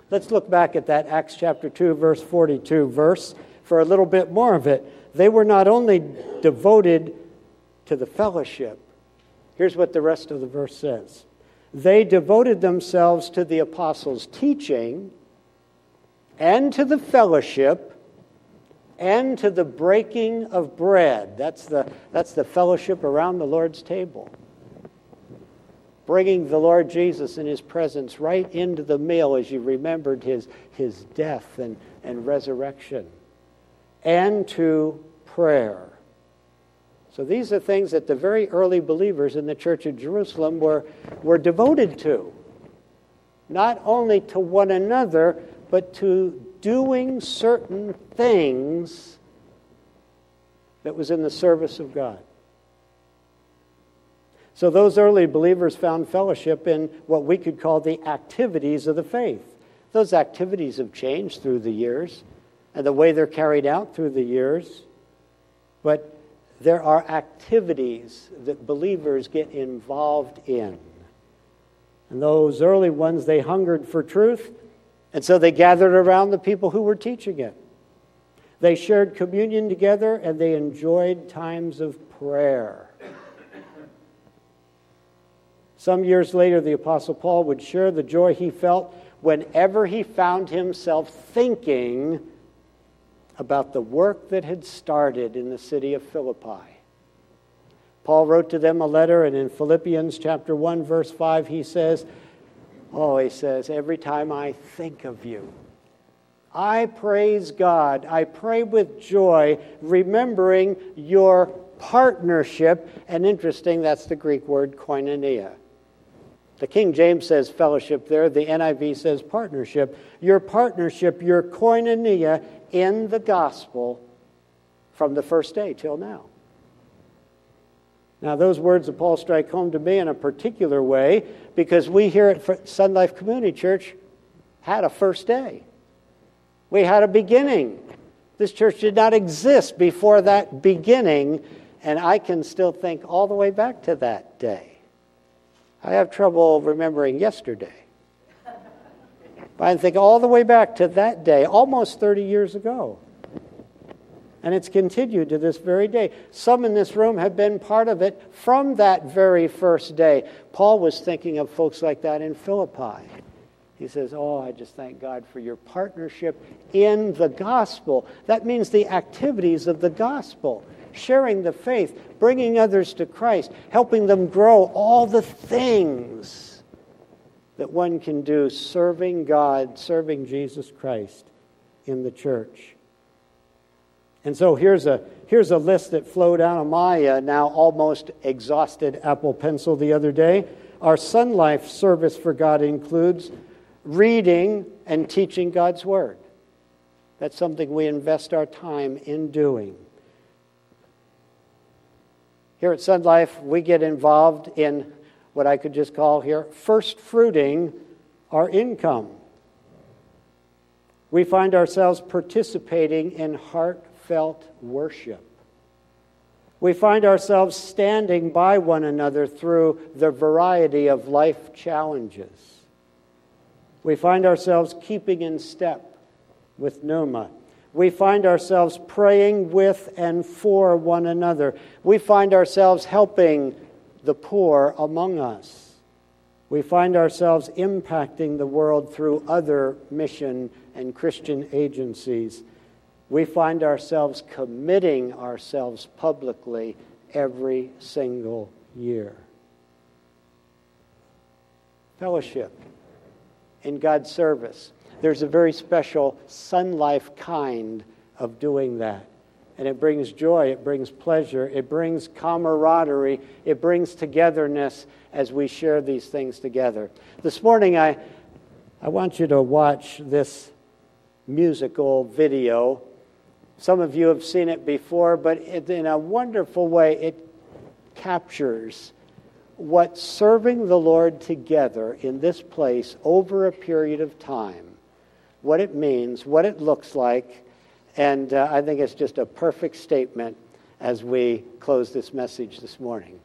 Let's 0.09 0.29
look 0.29 0.49
back 0.49 0.75
at 0.75 0.87
that 0.87 1.07
Acts 1.07 1.35
chapter 1.35 1.69
2, 1.69 1.93
verse 1.93 2.21
42 2.21 2.87
verse 2.89 3.33
for 3.63 3.79
a 3.79 3.85
little 3.85 4.05
bit 4.05 4.31
more 4.31 4.53
of 4.53 4.67
it. 4.67 5.15
They 5.15 5.29
were 5.29 5.45
not 5.45 5.67
only 5.67 6.03
devoted 6.41 7.15
to 7.85 7.95
the 7.95 8.05
fellowship, 8.05 8.79
here's 9.55 9.77
what 9.77 9.93
the 9.93 10.01
rest 10.01 10.31
of 10.31 10.41
the 10.41 10.47
verse 10.47 10.75
says 10.75 11.23
they 11.73 12.03
devoted 12.03 12.59
themselves 12.59 13.29
to 13.29 13.45
the 13.45 13.59
apostles' 13.59 14.27
teaching 14.27 15.11
and 16.37 16.73
to 16.73 16.83
the 16.83 16.97
fellowship 16.97 17.90
and 19.01 19.35
to 19.39 19.49
the 19.49 19.65
breaking 19.65 20.45
of 20.45 20.77
bread. 20.77 21.35
That's 21.35 21.65
the, 21.65 21.91
that's 22.11 22.33
the 22.33 22.43
fellowship 22.43 23.03
around 23.03 23.39
the 23.39 23.47
Lord's 23.47 23.81
table. 23.81 24.29
Bringing 26.05 26.47
the 26.47 26.59
Lord 26.59 26.87
Jesus 26.87 27.39
in 27.39 27.47
his 27.47 27.61
presence 27.61 28.19
right 28.19 28.49
into 28.53 28.83
the 28.83 28.99
meal 28.99 29.35
as 29.35 29.49
you 29.49 29.59
remembered 29.59 30.23
his, 30.23 30.47
his 30.73 31.03
death 31.15 31.57
and, 31.57 31.77
and 32.03 32.27
resurrection, 32.27 33.07
and 34.03 34.47
to 34.49 35.03
prayer. 35.25 35.89
So 37.11 37.25
these 37.25 37.51
are 37.51 37.59
things 37.59 37.91
that 37.91 38.05
the 38.05 38.15
very 38.15 38.49
early 38.49 38.81
believers 38.81 39.35
in 39.35 39.47
the 39.47 39.55
church 39.55 39.87
of 39.87 39.97
Jerusalem 39.97 40.59
were, 40.59 40.85
were 41.23 41.39
devoted 41.39 41.97
to. 41.99 42.31
Not 43.49 43.81
only 43.83 44.21
to 44.21 44.39
one 44.39 44.69
another, 44.69 45.41
but 45.71 45.91
to 45.95 46.50
doing 46.61 47.19
certain 47.19 47.93
things 48.15 49.17
that 50.83 50.95
was 50.95 51.11
in 51.11 51.23
the 51.23 51.29
service 51.29 51.79
of 51.79 51.93
God. 51.93 52.19
So 54.53 54.69
those 54.69 54.97
early 54.97 55.25
believers 55.25 55.75
found 55.75 56.07
fellowship 56.07 56.67
in 56.67 56.87
what 57.07 57.23
we 57.23 57.37
could 57.37 57.59
call 57.59 57.79
the 57.79 58.01
activities 58.07 58.87
of 58.87 58.95
the 58.95 59.03
faith. 59.03 59.43
Those 59.91 60.13
activities 60.13 60.77
have 60.77 60.93
changed 60.93 61.41
through 61.41 61.59
the 61.59 61.71
years 61.71 62.23
and 62.73 62.85
the 62.85 62.93
way 62.93 63.11
they're 63.11 63.27
carried 63.27 63.65
out 63.65 63.95
through 63.95 64.11
the 64.11 64.23
years. 64.23 64.83
But 65.83 66.17
there 66.59 66.81
are 66.81 67.03
activities 67.09 68.29
that 68.45 68.67
believers 68.67 69.27
get 69.27 69.51
involved 69.51 70.47
in. 70.47 70.77
And 72.09 72.21
those 72.21 72.61
early 72.61 72.89
ones, 72.89 73.25
they 73.25 73.39
hungered 73.39 73.87
for 73.87 74.03
truth 74.03 74.51
and 75.13 75.23
so 75.23 75.37
they 75.37 75.51
gathered 75.51 75.93
around 75.93 76.31
the 76.31 76.39
people 76.39 76.69
who 76.71 76.81
were 76.81 76.95
teaching 76.95 77.39
it. 77.39 77.55
They 78.59 78.75
shared 78.75 79.15
communion 79.15 79.69
together 79.69 80.15
and 80.15 80.39
they 80.39 80.53
enjoyed 80.53 81.27
times 81.27 81.79
of 81.81 81.97
prayer. 82.19 82.91
Some 85.77 86.03
years 86.03 86.35
later, 86.35 86.61
the 86.61 86.73
Apostle 86.73 87.15
Paul 87.15 87.43
would 87.45 87.59
share 87.59 87.89
the 87.89 88.03
joy 88.03 88.35
he 88.35 88.51
felt 88.51 88.95
whenever 89.21 89.87
he 89.87 90.03
found 90.03 90.49
himself 90.49 91.09
thinking 91.09 92.19
about 93.39 93.73
the 93.73 93.81
work 93.81 94.29
that 94.29 94.45
had 94.45 94.63
started 94.63 95.35
in 95.35 95.49
the 95.49 95.57
city 95.57 95.95
of 95.95 96.03
Philippi. 96.03 96.77
Paul 98.03 98.27
wrote 98.27 98.51
to 98.51 98.59
them 98.59 98.81
a 98.81 98.85
letter, 98.85 99.25
and 99.25 99.35
in 99.35 99.49
Philippians 99.49 100.19
chapter 100.19 100.55
1, 100.55 100.83
verse 100.83 101.09
5, 101.09 101.47
he 101.47 101.63
says, 101.63 102.05
Oh, 102.93 103.17
he 103.17 103.29
says, 103.29 103.69
every 103.69 103.97
time 103.97 104.31
I 104.31 104.51
think 104.51 105.05
of 105.05 105.25
you, 105.25 105.51
I 106.53 106.87
praise 106.87 107.51
God. 107.51 108.05
I 108.05 108.25
pray 108.25 108.63
with 108.63 108.99
joy, 108.99 109.57
remembering 109.81 110.75
your 110.95 111.47
partnership. 111.79 112.87
And 113.07 113.25
interesting, 113.25 113.81
that's 113.81 114.05
the 114.05 114.15
Greek 114.15 114.47
word 114.47 114.75
koinonia. 114.75 115.53
The 116.59 116.67
King 116.67 116.93
James 116.93 117.25
says 117.25 117.49
fellowship 117.49 118.07
there, 118.07 118.29
the 118.29 118.45
NIV 118.45 118.97
says 118.97 119.23
partnership. 119.23 119.97
Your 120.19 120.39
partnership, 120.39 121.21
your 121.21 121.41
koinonia 121.41 122.43
in 122.71 123.07
the 123.07 123.19
gospel 123.19 124.07
from 124.93 125.15
the 125.15 125.23
first 125.23 125.55
day 125.55 125.73
till 125.73 125.97
now. 125.97 126.25
Now, 128.21 128.35
those 128.35 128.59
words 128.59 128.87
of 128.87 128.97
Paul 128.97 129.17
strike 129.17 129.49
home 129.49 129.71
to 129.71 129.79
me 129.79 129.97
in 129.97 130.07
a 130.07 130.13
particular 130.13 130.81
way 130.81 131.23
because 131.55 131.89
we 131.89 132.09
here 132.09 132.29
at 132.29 132.69
Son 132.69 132.93
Life 132.93 133.15
Community 133.15 133.51
Church 133.51 133.95
had 134.61 134.83
a 134.83 134.89
first 134.89 135.25
day. 135.25 135.63
We 136.69 136.83
had 136.83 137.01
a 137.01 137.07
beginning. 137.07 137.79
This 138.37 138.51
church 138.51 138.79
did 138.79 138.95
not 138.95 139.13
exist 139.13 139.77
before 139.77 140.21
that 140.21 140.61
beginning, 140.61 141.43
and 141.83 141.99
I 141.99 142.19
can 142.19 142.43
still 142.43 142.71
think 142.71 143.03
all 143.05 143.27
the 143.27 143.33
way 143.33 143.49
back 143.49 143.83
to 143.83 143.95
that 143.97 144.39
day. 144.39 144.77
I 145.83 145.93
have 145.93 146.11
trouble 146.11 146.61
remembering 146.61 147.19
yesterday. 147.19 147.73
But 149.57 149.67
I 149.67 149.77
think 149.77 149.95
all 149.95 150.19
the 150.19 150.27
way 150.27 150.43
back 150.43 150.75
to 150.77 150.87
that 150.89 151.23
day, 151.23 151.45
almost 151.45 151.99
30 151.99 152.23
years 152.23 152.55
ago. 152.55 152.99
And 154.43 154.55
it's 154.55 154.69
continued 154.69 155.29
to 155.29 155.37
this 155.37 155.57
very 155.57 155.87
day. 155.87 156.11
Some 156.31 156.65
in 156.65 156.73
this 156.73 156.95
room 156.95 157.17
have 157.17 157.35
been 157.35 157.59
part 157.59 157.87
of 157.87 158.01
it 158.01 158.21
from 158.31 158.75
that 158.75 159.05
very 159.05 159.47
first 159.47 159.95
day. 159.95 160.29
Paul 160.51 160.79
was 160.79 160.99
thinking 160.99 161.37
of 161.37 161.49
folks 161.49 161.81
like 161.81 162.01
that 162.01 162.21
in 162.21 162.33
Philippi. 162.33 163.07
He 163.77 163.87
says, 163.87 164.13
Oh, 164.13 164.39
I 164.39 164.51
just 164.51 164.75
thank 164.75 164.99
God 164.99 165.25
for 165.31 165.39
your 165.39 165.55
partnership 165.55 166.39
in 166.73 167.13
the 167.13 167.29
gospel. 167.29 168.07
That 168.27 168.45
means 168.45 168.69
the 168.69 168.87
activities 168.87 169.67
of 169.67 169.81
the 169.81 169.89
gospel, 169.89 170.63
sharing 170.91 171.43
the 171.43 171.51
faith, 171.51 171.99
bringing 172.19 172.59
others 172.59 172.93
to 172.95 173.05
Christ, 173.05 173.51
helping 173.69 174.05
them 174.07 174.27
grow, 174.27 174.65
all 174.73 175.07
the 175.07 175.21
things 175.21 176.63
that 177.57 177.71
one 177.71 177.99
can 177.99 178.21
do 178.21 178.49
serving 178.49 179.25
God, 179.25 179.77
serving 179.77 180.25
Jesus 180.25 180.71
Christ 180.71 181.27
in 181.85 182.03
the 182.03 182.11
church. 182.11 182.70
And 184.23 184.37
so 184.37 184.55
here's 184.55 184.85
a, 184.85 185.01
here's 185.27 185.51
a 185.51 185.57
list 185.57 185.91
that 185.91 186.07
flowed 186.07 186.41
out 186.41 186.61
of 186.61 186.67
my 186.67 187.05
uh, 187.05 187.19
now 187.19 187.47
almost 187.47 188.11
exhausted 188.23 188.99
Apple 189.03 189.33
Pencil 189.33 189.75
the 189.75 189.93
other 189.93 190.11
day. 190.11 190.45
Our 190.81 190.97
Son 190.97 191.33
Life 191.33 191.67
service 191.67 192.17
for 192.17 192.33
God 192.33 192.61
includes 192.61 193.31
reading 193.83 194.65
and 194.85 195.09
teaching 195.09 195.51
God's 195.51 195.85
Word. 195.85 196.17
That's 197.19 197.37
something 197.37 197.71
we 197.71 197.87
invest 197.87 198.33
our 198.33 198.45
time 198.45 198.97
in 198.97 199.31
doing. 199.31 199.75
Here 202.59 202.73
at 202.73 202.81
Son 202.81 203.01
Life, 203.01 203.41
we 203.41 203.61
get 203.61 203.81
involved 203.81 204.49
in 204.55 204.91
what 205.33 205.47
I 205.47 205.57
could 205.57 205.73
just 205.73 205.95
call 205.95 206.21
here 206.21 206.43
first 206.43 206.99
fruiting 206.99 207.73
our 208.31 208.49
income. 208.49 209.09
We 211.09 211.23
find 211.23 211.55
ourselves 211.55 212.01
participating 212.01 213.13
in 213.13 213.33
heart 213.33 213.83
heartfelt 214.01 214.43
worship. 214.61 215.23
We 216.59 216.73
find 216.73 217.05
ourselves 217.05 217.55
standing 217.55 218.31
by 218.31 218.59
one 218.59 218.83
another 218.83 219.25
through 219.25 219.79
the 219.95 220.11
variety 220.11 220.87
of 220.87 221.07
life 221.07 221.53
challenges. 221.53 222.59
We 223.83 223.95
find 223.95 224.25
ourselves 224.25 224.75
keeping 224.81 225.21
in 225.23 225.39
step 225.39 225.97
with 226.57 226.83
Pneuma. 226.83 227.29
We 227.73 227.89
find 227.89 228.25
ourselves 228.25 228.79
praying 228.87 229.51
with 229.51 229.89
and 229.97 230.25
for 230.25 230.75
one 230.75 231.07
another. 231.07 231.55
We 231.83 231.97
find 231.97 232.33
ourselves 232.33 232.85
helping 232.85 233.55
the 234.03 234.13
poor 234.13 234.75
among 234.77 235.19
us. 235.19 235.75
We 236.49 236.61
find 236.61 236.95
ourselves 236.95 237.49
impacting 237.57 238.37
the 238.37 238.45
world 238.45 238.93
through 238.93 239.23
other 239.27 239.77
mission 239.89 240.49
and 240.75 240.93
Christian 240.93 241.47
agencies 241.53 242.43
we 243.11 243.25
find 243.25 243.61
ourselves 243.61 244.23
committing 244.31 245.11
ourselves 245.11 245.89
publicly 245.97 246.77
every 247.13 247.69
single 247.77 248.49
year. 248.73 249.13
Fellowship 251.99 252.57
in 253.63 253.79
God's 253.79 254.09
service. 254.09 254.71
There's 255.01 255.23
a 255.23 255.27
very 255.27 255.51
special 255.51 256.17
Son 256.27 256.71
Life 256.71 257.13
kind 257.17 257.83
of 258.17 258.39
doing 258.39 258.77
that. 258.77 259.05
And 259.57 259.67
it 259.67 259.77
brings 259.77 260.13
joy, 260.13 260.49
it 260.53 260.63
brings 260.63 260.89
pleasure, 260.89 261.49
it 261.49 261.67
brings 261.67 262.07
camaraderie, 262.07 263.19
it 263.43 263.59
brings 263.59 263.93
togetherness 263.93 264.85
as 265.11 265.33
we 265.33 265.47
share 265.47 265.81
these 265.81 266.05
things 266.05 266.39
together. 266.39 266.89
This 267.21 267.43
morning, 267.43 267.77
I, 267.77 267.97
I 268.81 268.87
want 268.87 269.19
you 269.19 269.27
to 269.27 269.41
watch 269.41 269.99
this 270.01 270.49
musical 271.27 272.05
video 272.05 272.81
some 273.61 273.79
of 273.79 273.93
you 273.93 274.07
have 274.07 274.23
seen 274.23 274.49
it 274.49 274.65
before, 274.65 275.15
but 275.15 275.37
it, 275.37 275.69
in 275.69 275.85
a 275.85 275.95
wonderful 275.95 276.67
way, 276.67 276.97
it 276.97 277.29
captures 277.93 278.91
what 279.55 279.99
serving 279.99 280.67
the 280.67 280.79
Lord 280.79 281.21
together 281.21 281.93
in 282.01 282.19
this 282.19 282.41
place 282.41 282.95
over 283.03 283.45
a 283.45 283.51
period 283.51 284.01
of 284.01 284.17
time, 284.17 284.65
what 285.43 285.59
it 285.59 285.75
means, 285.75 286.25
what 286.25 286.43
it 286.43 286.59
looks 286.59 286.95
like, 286.95 287.45
and 287.97 288.33
uh, 288.33 288.49
I 288.49 288.63
think 288.63 288.79
it's 288.79 288.95
just 288.95 289.19
a 289.19 289.27
perfect 289.27 289.75
statement 289.75 290.35
as 290.79 291.03
we 291.03 291.43
close 291.59 291.93
this 291.93 292.15
message 292.15 292.61
this 292.61 292.79
morning. 292.79 293.19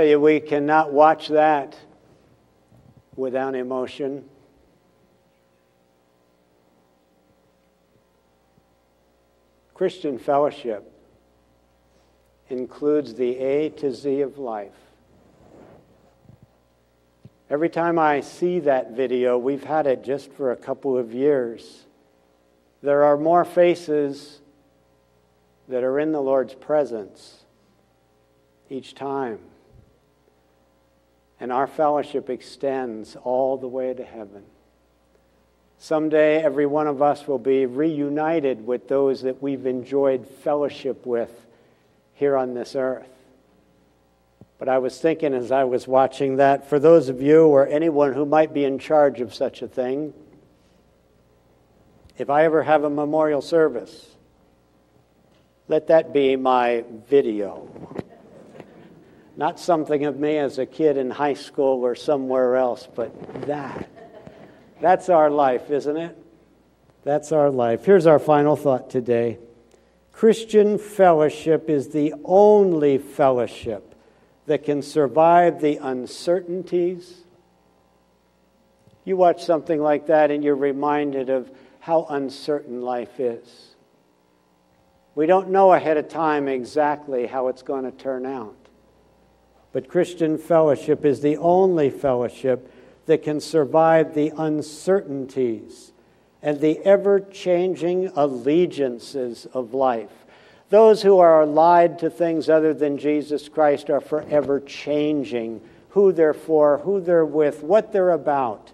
Tell 0.00 0.08
you, 0.08 0.18
we 0.18 0.40
cannot 0.40 0.90
watch 0.94 1.28
that 1.28 1.76
without 3.16 3.54
emotion. 3.54 4.24
Christian 9.74 10.18
fellowship 10.18 10.90
includes 12.48 13.12
the 13.12 13.36
A 13.36 13.68
to 13.68 13.92
Z 13.92 14.22
of 14.22 14.38
life. 14.38 14.72
Every 17.50 17.68
time 17.68 17.98
I 17.98 18.22
see 18.22 18.60
that 18.60 18.92
video, 18.92 19.36
we've 19.36 19.64
had 19.64 19.86
it 19.86 20.02
just 20.02 20.32
for 20.32 20.52
a 20.52 20.56
couple 20.56 20.96
of 20.96 21.12
years. 21.12 21.84
There 22.82 23.04
are 23.04 23.18
more 23.18 23.44
faces 23.44 24.40
that 25.68 25.84
are 25.84 25.98
in 25.98 26.12
the 26.12 26.22
Lord's 26.22 26.54
presence 26.54 27.44
each 28.70 28.94
time. 28.94 29.40
And 31.40 31.50
our 31.50 31.66
fellowship 31.66 32.28
extends 32.28 33.16
all 33.16 33.56
the 33.56 33.66
way 33.66 33.94
to 33.94 34.04
heaven. 34.04 34.44
Someday, 35.78 36.42
every 36.42 36.66
one 36.66 36.86
of 36.86 37.00
us 37.00 37.26
will 37.26 37.38
be 37.38 37.64
reunited 37.64 38.66
with 38.66 38.86
those 38.86 39.22
that 39.22 39.42
we've 39.42 39.64
enjoyed 39.64 40.28
fellowship 40.28 41.06
with 41.06 41.32
here 42.14 42.36
on 42.36 42.52
this 42.52 42.76
earth. 42.76 43.08
But 44.58 44.68
I 44.68 44.76
was 44.76 45.00
thinking 45.00 45.32
as 45.32 45.50
I 45.50 45.64
was 45.64 45.88
watching 45.88 46.36
that, 46.36 46.68
for 46.68 46.78
those 46.78 47.08
of 47.08 47.22
you 47.22 47.46
or 47.46 47.66
anyone 47.66 48.12
who 48.12 48.26
might 48.26 48.52
be 48.52 48.64
in 48.64 48.78
charge 48.78 49.22
of 49.22 49.34
such 49.34 49.62
a 49.62 49.68
thing, 49.68 50.12
if 52.18 52.28
I 52.28 52.44
ever 52.44 52.62
have 52.62 52.84
a 52.84 52.90
memorial 52.90 53.40
service, 53.40 54.14
let 55.66 55.86
that 55.86 56.12
be 56.12 56.36
my 56.36 56.84
video. 57.08 57.66
Not 59.36 59.58
something 59.60 60.04
of 60.04 60.18
me 60.18 60.38
as 60.38 60.58
a 60.58 60.66
kid 60.66 60.96
in 60.96 61.10
high 61.10 61.34
school 61.34 61.84
or 61.84 61.94
somewhere 61.94 62.56
else, 62.56 62.88
but 62.94 63.46
that. 63.46 63.88
That's 64.80 65.08
our 65.08 65.30
life, 65.30 65.70
isn't 65.70 65.96
it? 65.96 66.16
That's 67.04 67.32
our 67.32 67.50
life. 67.50 67.84
Here's 67.84 68.06
our 68.06 68.18
final 68.18 68.56
thought 68.56 68.90
today 68.90 69.38
Christian 70.12 70.78
fellowship 70.78 71.70
is 71.70 71.88
the 71.88 72.14
only 72.24 72.98
fellowship 72.98 73.94
that 74.46 74.64
can 74.64 74.82
survive 74.82 75.60
the 75.60 75.76
uncertainties. 75.76 77.22
You 79.04 79.16
watch 79.16 79.44
something 79.44 79.80
like 79.80 80.06
that 80.06 80.30
and 80.30 80.44
you're 80.44 80.56
reminded 80.56 81.30
of 81.30 81.50
how 81.78 82.04
uncertain 82.10 82.82
life 82.82 83.18
is. 83.18 83.74
We 85.14 85.26
don't 85.26 85.50
know 85.50 85.72
ahead 85.72 85.96
of 85.96 86.08
time 86.08 86.48
exactly 86.48 87.26
how 87.26 87.48
it's 87.48 87.62
going 87.62 87.84
to 87.84 87.90
turn 87.90 88.26
out. 88.26 88.59
But 89.72 89.88
Christian 89.88 90.38
fellowship 90.38 91.04
is 91.04 91.20
the 91.20 91.36
only 91.36 91.90
fellowship 91.90 92.72
that 93.06 93.22
can 93.22 93.40
survive 93.40 94.14
the 94.14 94.32
uncertainties 94.36 95.92
and 96.42 96.60
the 96.60 96.78
ever 96.84 97.20
changing 97.20 98.10
allegiances 98.16 99.46
of 99.52 99.74
life. 99.74 100.24
Those 100.70 101.02
who 101.02 101.18
are 101.18 101.42
allied 101.42 101.98
to 102.00 102.10
things 102.10 102.48
other 102.48 102.72
than 102.72 102.98
Jesus 102.98 103.48
Christ 103.48 103.90
are 103.90 104.00
forever 104.00 104.60
changing 104.60 105.60
who 105.90 106.12
they're 106.12 106.34
for, 106.34 106.78
who 106.78 107.00
they're 107.00 107.24
with, 107.24 107.62
what 107.62 107.92
they're 107.92 108.12
about. 108.12 108.72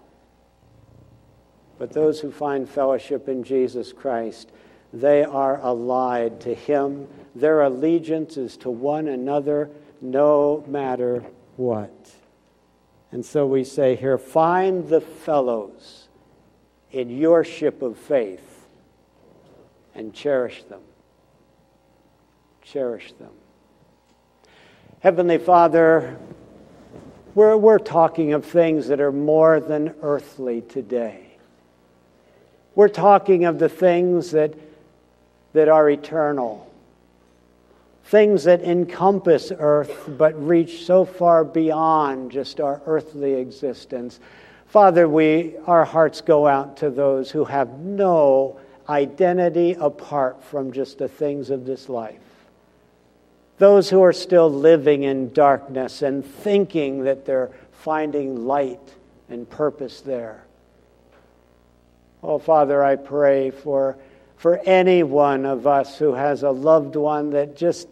But 1.79 1.93
those 1.93 2.19
who 2.19 2.31
find 2.31 2.69
fellowship 2.69 3.27
in 3.27 3.43
Jesus 3.43 3.93
Christ 3.93 4.51
they 4.93 5.23
are 5.23 5.59
allied 5.61 6.39
to 6.41 6.53
Him. 6.53 7.07
Their 7.35 7.61
allegiance 7.61 8.37
is 8.37 8.57
to 8.57 8.69
one 8.69 9.07
another 9.07 9.69
no 10.01 10.63
matter 10.67 11.23
what. 11.55 12.11
And 13.11 13.25
so 13.25 13.47
we 13.47 13.63
say 13.63 13.95
here 13.95 14.17
find 14.17 14.87
the 14.89 15.01
fellows 15.01 16.07
in 16.91 17.09
your 17.09 17.43
ship 17.43 17.81
of 17.81 17.97
faith 17.97 18.67
and 19.95 20.13
cherish 20.13 20.63
them. 20.63 20.81
Cherish 22.61 23.13
them. 23.13 23.31
Heavenly 24.99 25.37
Father, 25.37 26.17
we're, 27.33 27.55
we're 27.55 27.79
talking 27.79 28.33
of 28.33 28.45
things 28.45 28.87
that 28.87 28.99
are 28.99 29.11
more 29.11 29.59
than 29.59 29.93
earthly 30.01 30.61
today. 30.61 31.37
We're 32.75 32.89
talking 32.89 33.45
of 33.45 33.59
the 33.59 33.69
things 33.69 34.31
that, 34.31 34.53
that 35.53 35.69
are 35.69 35.89
eternal, 35.89 36.71
things 38.07 38.45
that 38.45 38.61
encompass 38.61 39.51
earth 39.59 40.09
but 40.17 40.33
reach 40.41 40.85
so 40.85 41.03
far 41.03 41.43
beyond 41.43 42.31
just 42.31 42.61
our 42.61 42.81
earthly 42.85 43.33
existence. 43.33 44.19
Father, 44.67 45.09
we, 45.09 45.55
our 45.65 45.83
hearts 45.83 46.21
go 46.21 46.47
out 46.47 46.77
to 46.77 46.89
those 46.89 47.31
who 47.31 47.43
have 47.45 47.79
no 47.79 48.59
identity 48.87 49.73
apart 49.73 50.41
from 50.41 50.71
just 50.71 50.97
the 50.97 51.09
things 51.09 51.49
of 51.49 51.65
this 51.65 51.89
life. 51.89 52.21
Those 53.57 53.89
who 53.89 54.01
are 54.03 54.13
still 54.13 54.49
living 54.49 55.03
in 55.03 55.33
darkness 55.33 56.01
and 56.01 56.25
thinking 56.25 57.03
that 57.03 57.25
they're 57.25 57.51
finding 57.73 58.45
light 58.45 58.79
and 59.29 59.49
purpose 59.49 59.99
there. 59.99 60.43
Oh, 62.23 62.39
Father, 62.39 62.83
I 62.83 62.95
pray 62.95 63.51
for, 63.51 63.97
for 64.37 64.59
any 64.59 65.03
one 65.03 65.45
of 65.45 65.67
us 65.67 65.97
who 65.97 66.13
has 66.13 66.43
a 66.43 66.51
loved 66.51 66.95
one 66.95 67.31
that 67.31 67.57
just 67.57 67.87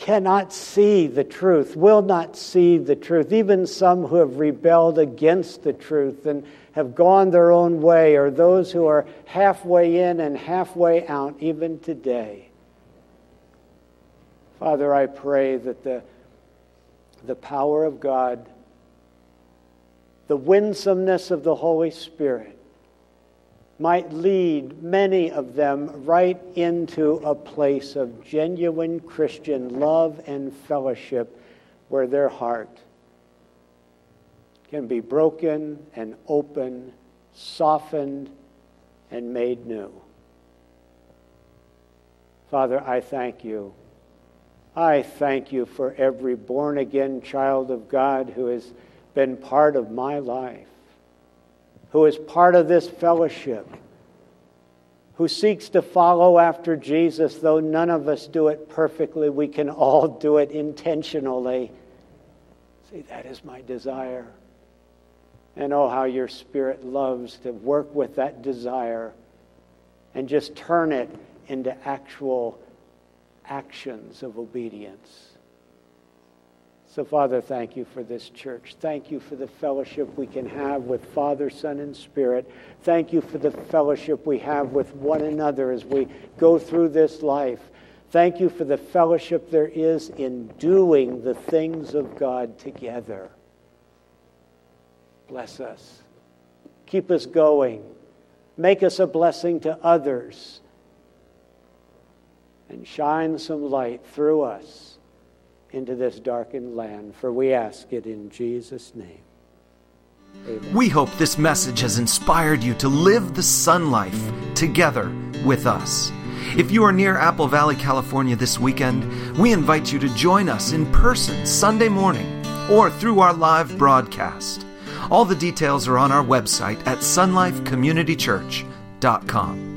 cannot 0.00 0.50
see 0.50 1.06
the 1.06 1.22
truth, 1.22 1.76
will 1.76 2.00
not 2.00 2.34
see 2.34 2.78
the 2.78 2.96
truth, 2.96 3.32
even 3.32 3.66
some 3.66 4.06
who 4.06 4.16
have 4.16 4.38
rebelled 4.38 4.98
against 4.98 5.62
the 5.62 5.74
truth 5.74 6.24
and 6.24 6.44
have 6.72 6.94
gone 6.94 7.30
their 7.30 7.52
own 7.52 7.82
way, 7.82 8.16
or 8.16 8.30
those 8.30 8.72
who 8.72 8.86
are 8.86 9.06
halfway 9.26 9.98
in 9.98 10.18
and 10.20 10.36
halfway 10.38 11.06
out, 11.06 11.36
even 11.40 11.78
today. 11.80 12.48
Father, 14.58 14.94
I 14.94 15.06
pray 15.06 15.56
that 15.56 15.84
the, 15.84 16.02
the 17.26 17.34
power 17.34 17.84
of 17.84 18.00
God, 18.00 18.48
the 20.28 20.36
winsomeness 20.36 21.30
of 21.30 21.44
the 21.44 21.54
Holy 21.54 21.90
Spirit, 21.90 22.58
might 23.80 24.12
lead 24.12 24.82
many 24.82 25.30
of 25.30 25.54
them 25.54 26.04
right 26.04 26.40
into 26.54 27.14
a 27.24 27.34
place 27.34 27.96
of 27.96 28.22
genuine 28.22 29.00
Christian 29.00 29.80
love 29.80 30.20
and 30.26 30.52
fellowship 30.52 31.40
where 31.88 32.06
their 32.06 32.28
heart 32.28 32.78
can 34.68 34.86
be 34.86 35.00
broken 35.00 35.84
and 35.96 36.14
open, 36.28 36.92
softened, 37.34 38.30
and 39.10 39.34
made 39.34 39.66
new. 39.66 39.90
Father, 42.50 42.80
I 42.86 43.00
thank 43.00 43.42
you 43.42 43.74
I 44.74 45.02
thank 45.02 45.50
you 45.50 45.66
for 45.66 45.94
every 45.94 46.36
born 46.36 46.78
again 46.78 47.22
child 47.22 47.70
of 47.70 47.88
God 47.88 48.30
who 48.30 48.46
has 48.46 48.72
been 49.14 49.36
part 49.36 49.74
of 49.74 49.90
my 49.90 50.20
life, 50.20 50.68
who 51.90 52.06
is 52.06 52.16
part 52.16 52.54
of 52.54 52.68
this 52.68 52.88
fellowship, 52.88 53.66
who 55.14 55.28
seeks 55.28 55.68
to 55.70 55.82
follow 55.82 56.38
after 56.38 56.76
Jesus, 56.76 57.36
though 57.36 57.60
none 57.60 57.90
of 57.90 58.08
us 58.08 58.26
do 58.26 58.48
it 58.48 58.68
perfectly, 58.68 59.28
we 59.28 59.48
can 59.48 59.68
all 59.68 60.08
do 60.08 60.38
it 60.38 60.50
intentionally. 60.50 61.70
See, 62.90 63.02
that 63.02 63.26
is 63.26 63.44
my 63.44 63.60
desire. 63.62 64.26
And 65.56 65.72
oh, 65.72 65.88
how 65.88 66.04
your 66.04 66.28
Spirit 66.28 66.84
loves 66.84 67.36
to 67.38 67.52
work 67.52 67.94
with 67.94 68.16
that 68.16 68.42
desire 68.42 69.12
and 70.14 70.28
just 70.28 70.56
turn 70.56 70.92
it 70.92 71.10
into 71.48 71.76
actual 71.86 72.58
actions 73.44 74.22
of 74.22 74.38
obedience. 74.38 75.29
So, 76.92 77.04
Father, 77.04 77.40
thank 77.40 77.76
you 77.76 77.84
for 77.84 78.02
this 78.02 78.30
church. 78.30 78.74
Thank 78.80 79.12
you 79.12 79.20
for 79.20 79.36
the 79.36 79.46
fellowship 79.46 80.18
we 80.18 80.26
can 80.26 80.48
have 80.48 80.82
with 80.82 81.04
Father, 81.14 81.48
Son, 81.48 81.78
and 81.78 81.96
Spirit. 81.96 82.50
Thank 82.82 83.12
you 83.12 83.20
for 83.20 83.38
the 83.38 83.52
fellowship 83.52 84.26
we 84.26 84.40
have 84.40 84.72
with 84.72 84.92
one 84.96 85.20
another 85.20 85.70
as 85.70 85.84
we 85.84 86.08
go 86.36 86.58
through 86.58 86.88
this 86.88 87.22
life. 87.22 87.60
Thank 88.10 88.40
you 88.40 88.48
for 88.48 88.64
the 88.64 88.76
fellowship 88.76 89.52
there 89.52 89.68
is 89.68 90.08
in 90.08 90.48
doing 90.58 91.22
the 91.22 91.34
things 91.34 91.94
of 91.94 92.18
God 92.18 92.58
together. 92.58 93.30
Bless 95.28 95.60
us. 95.60 96.02
Keep 96.86 97.12
us 97.12 97.24
going. 97.24 97.84
Make 98.56 98.82
us 98.82 98.98
a 98.98 99.06
blessing 99.06 99.60
to 99.60 99.78
others 99.80 100.60
and 102.68 102.84
shine 102.84 103.38
some 103.38 103.70
light 103.70 104.04
through 104.06 104.42
us 104.42 104.89
into 105.72 105.94
this 105.94 106.20
darkened 106.20 106.76
land. 106.76 107.14
For 107.16 107.32
we 107.32 107.52
ask 107.52 107.92
it 107.92 108.06
in 108.06 108.30
Jesus' 108.30 108.94
name. 108.94 109.22
Amen. 110.46 110.74
We 110.74 110.88
hope 110.88 111.10
this 111.12 111.38
message 111.38 111.80
has 111.80 111.98
inspired 111.98 112.62
you 112.62 112.74
to 112.74 112.88
live 112.88 113.34
the 113.34 113.42
sun 113.42 113.90
life 113.90 114.30
together 114.54 115.10
with 115.44 115.66
us. 115.66 116.12
If 116.56 116.70
you 116.70 116.84
are 116.84 116.92
near 116.92 117.18
Apple 117.18 117.48
Valley, 117.48 117.76
California 117.76 118.36
this 118.36 118.58
weekend, 118.58 119.38
we 119.38 119.52
invite 119.52 119.92
you 119.92 119.98
to 119.98 120.08
join 120.14 120.48
us 120.48 120.72
in 120.72 120.90
person 120.92 121.44
Sunday 121.46 121.88
morning 121.88 122.44
or 122.70 122.90
through 122.90 123.20
our 123.20 123.32
live 123.32 123.76
broadcast. 123.76 124.64
All 125.10 125.24
the 125.24 125.34
details 125.34 125.88
are 125.88 125.98
on 125.98 126.12
our 126.12 126.24
website 126.24 126.78
at 126.86 126.98
sonlifecommunitychurch.com. 126.98 129.69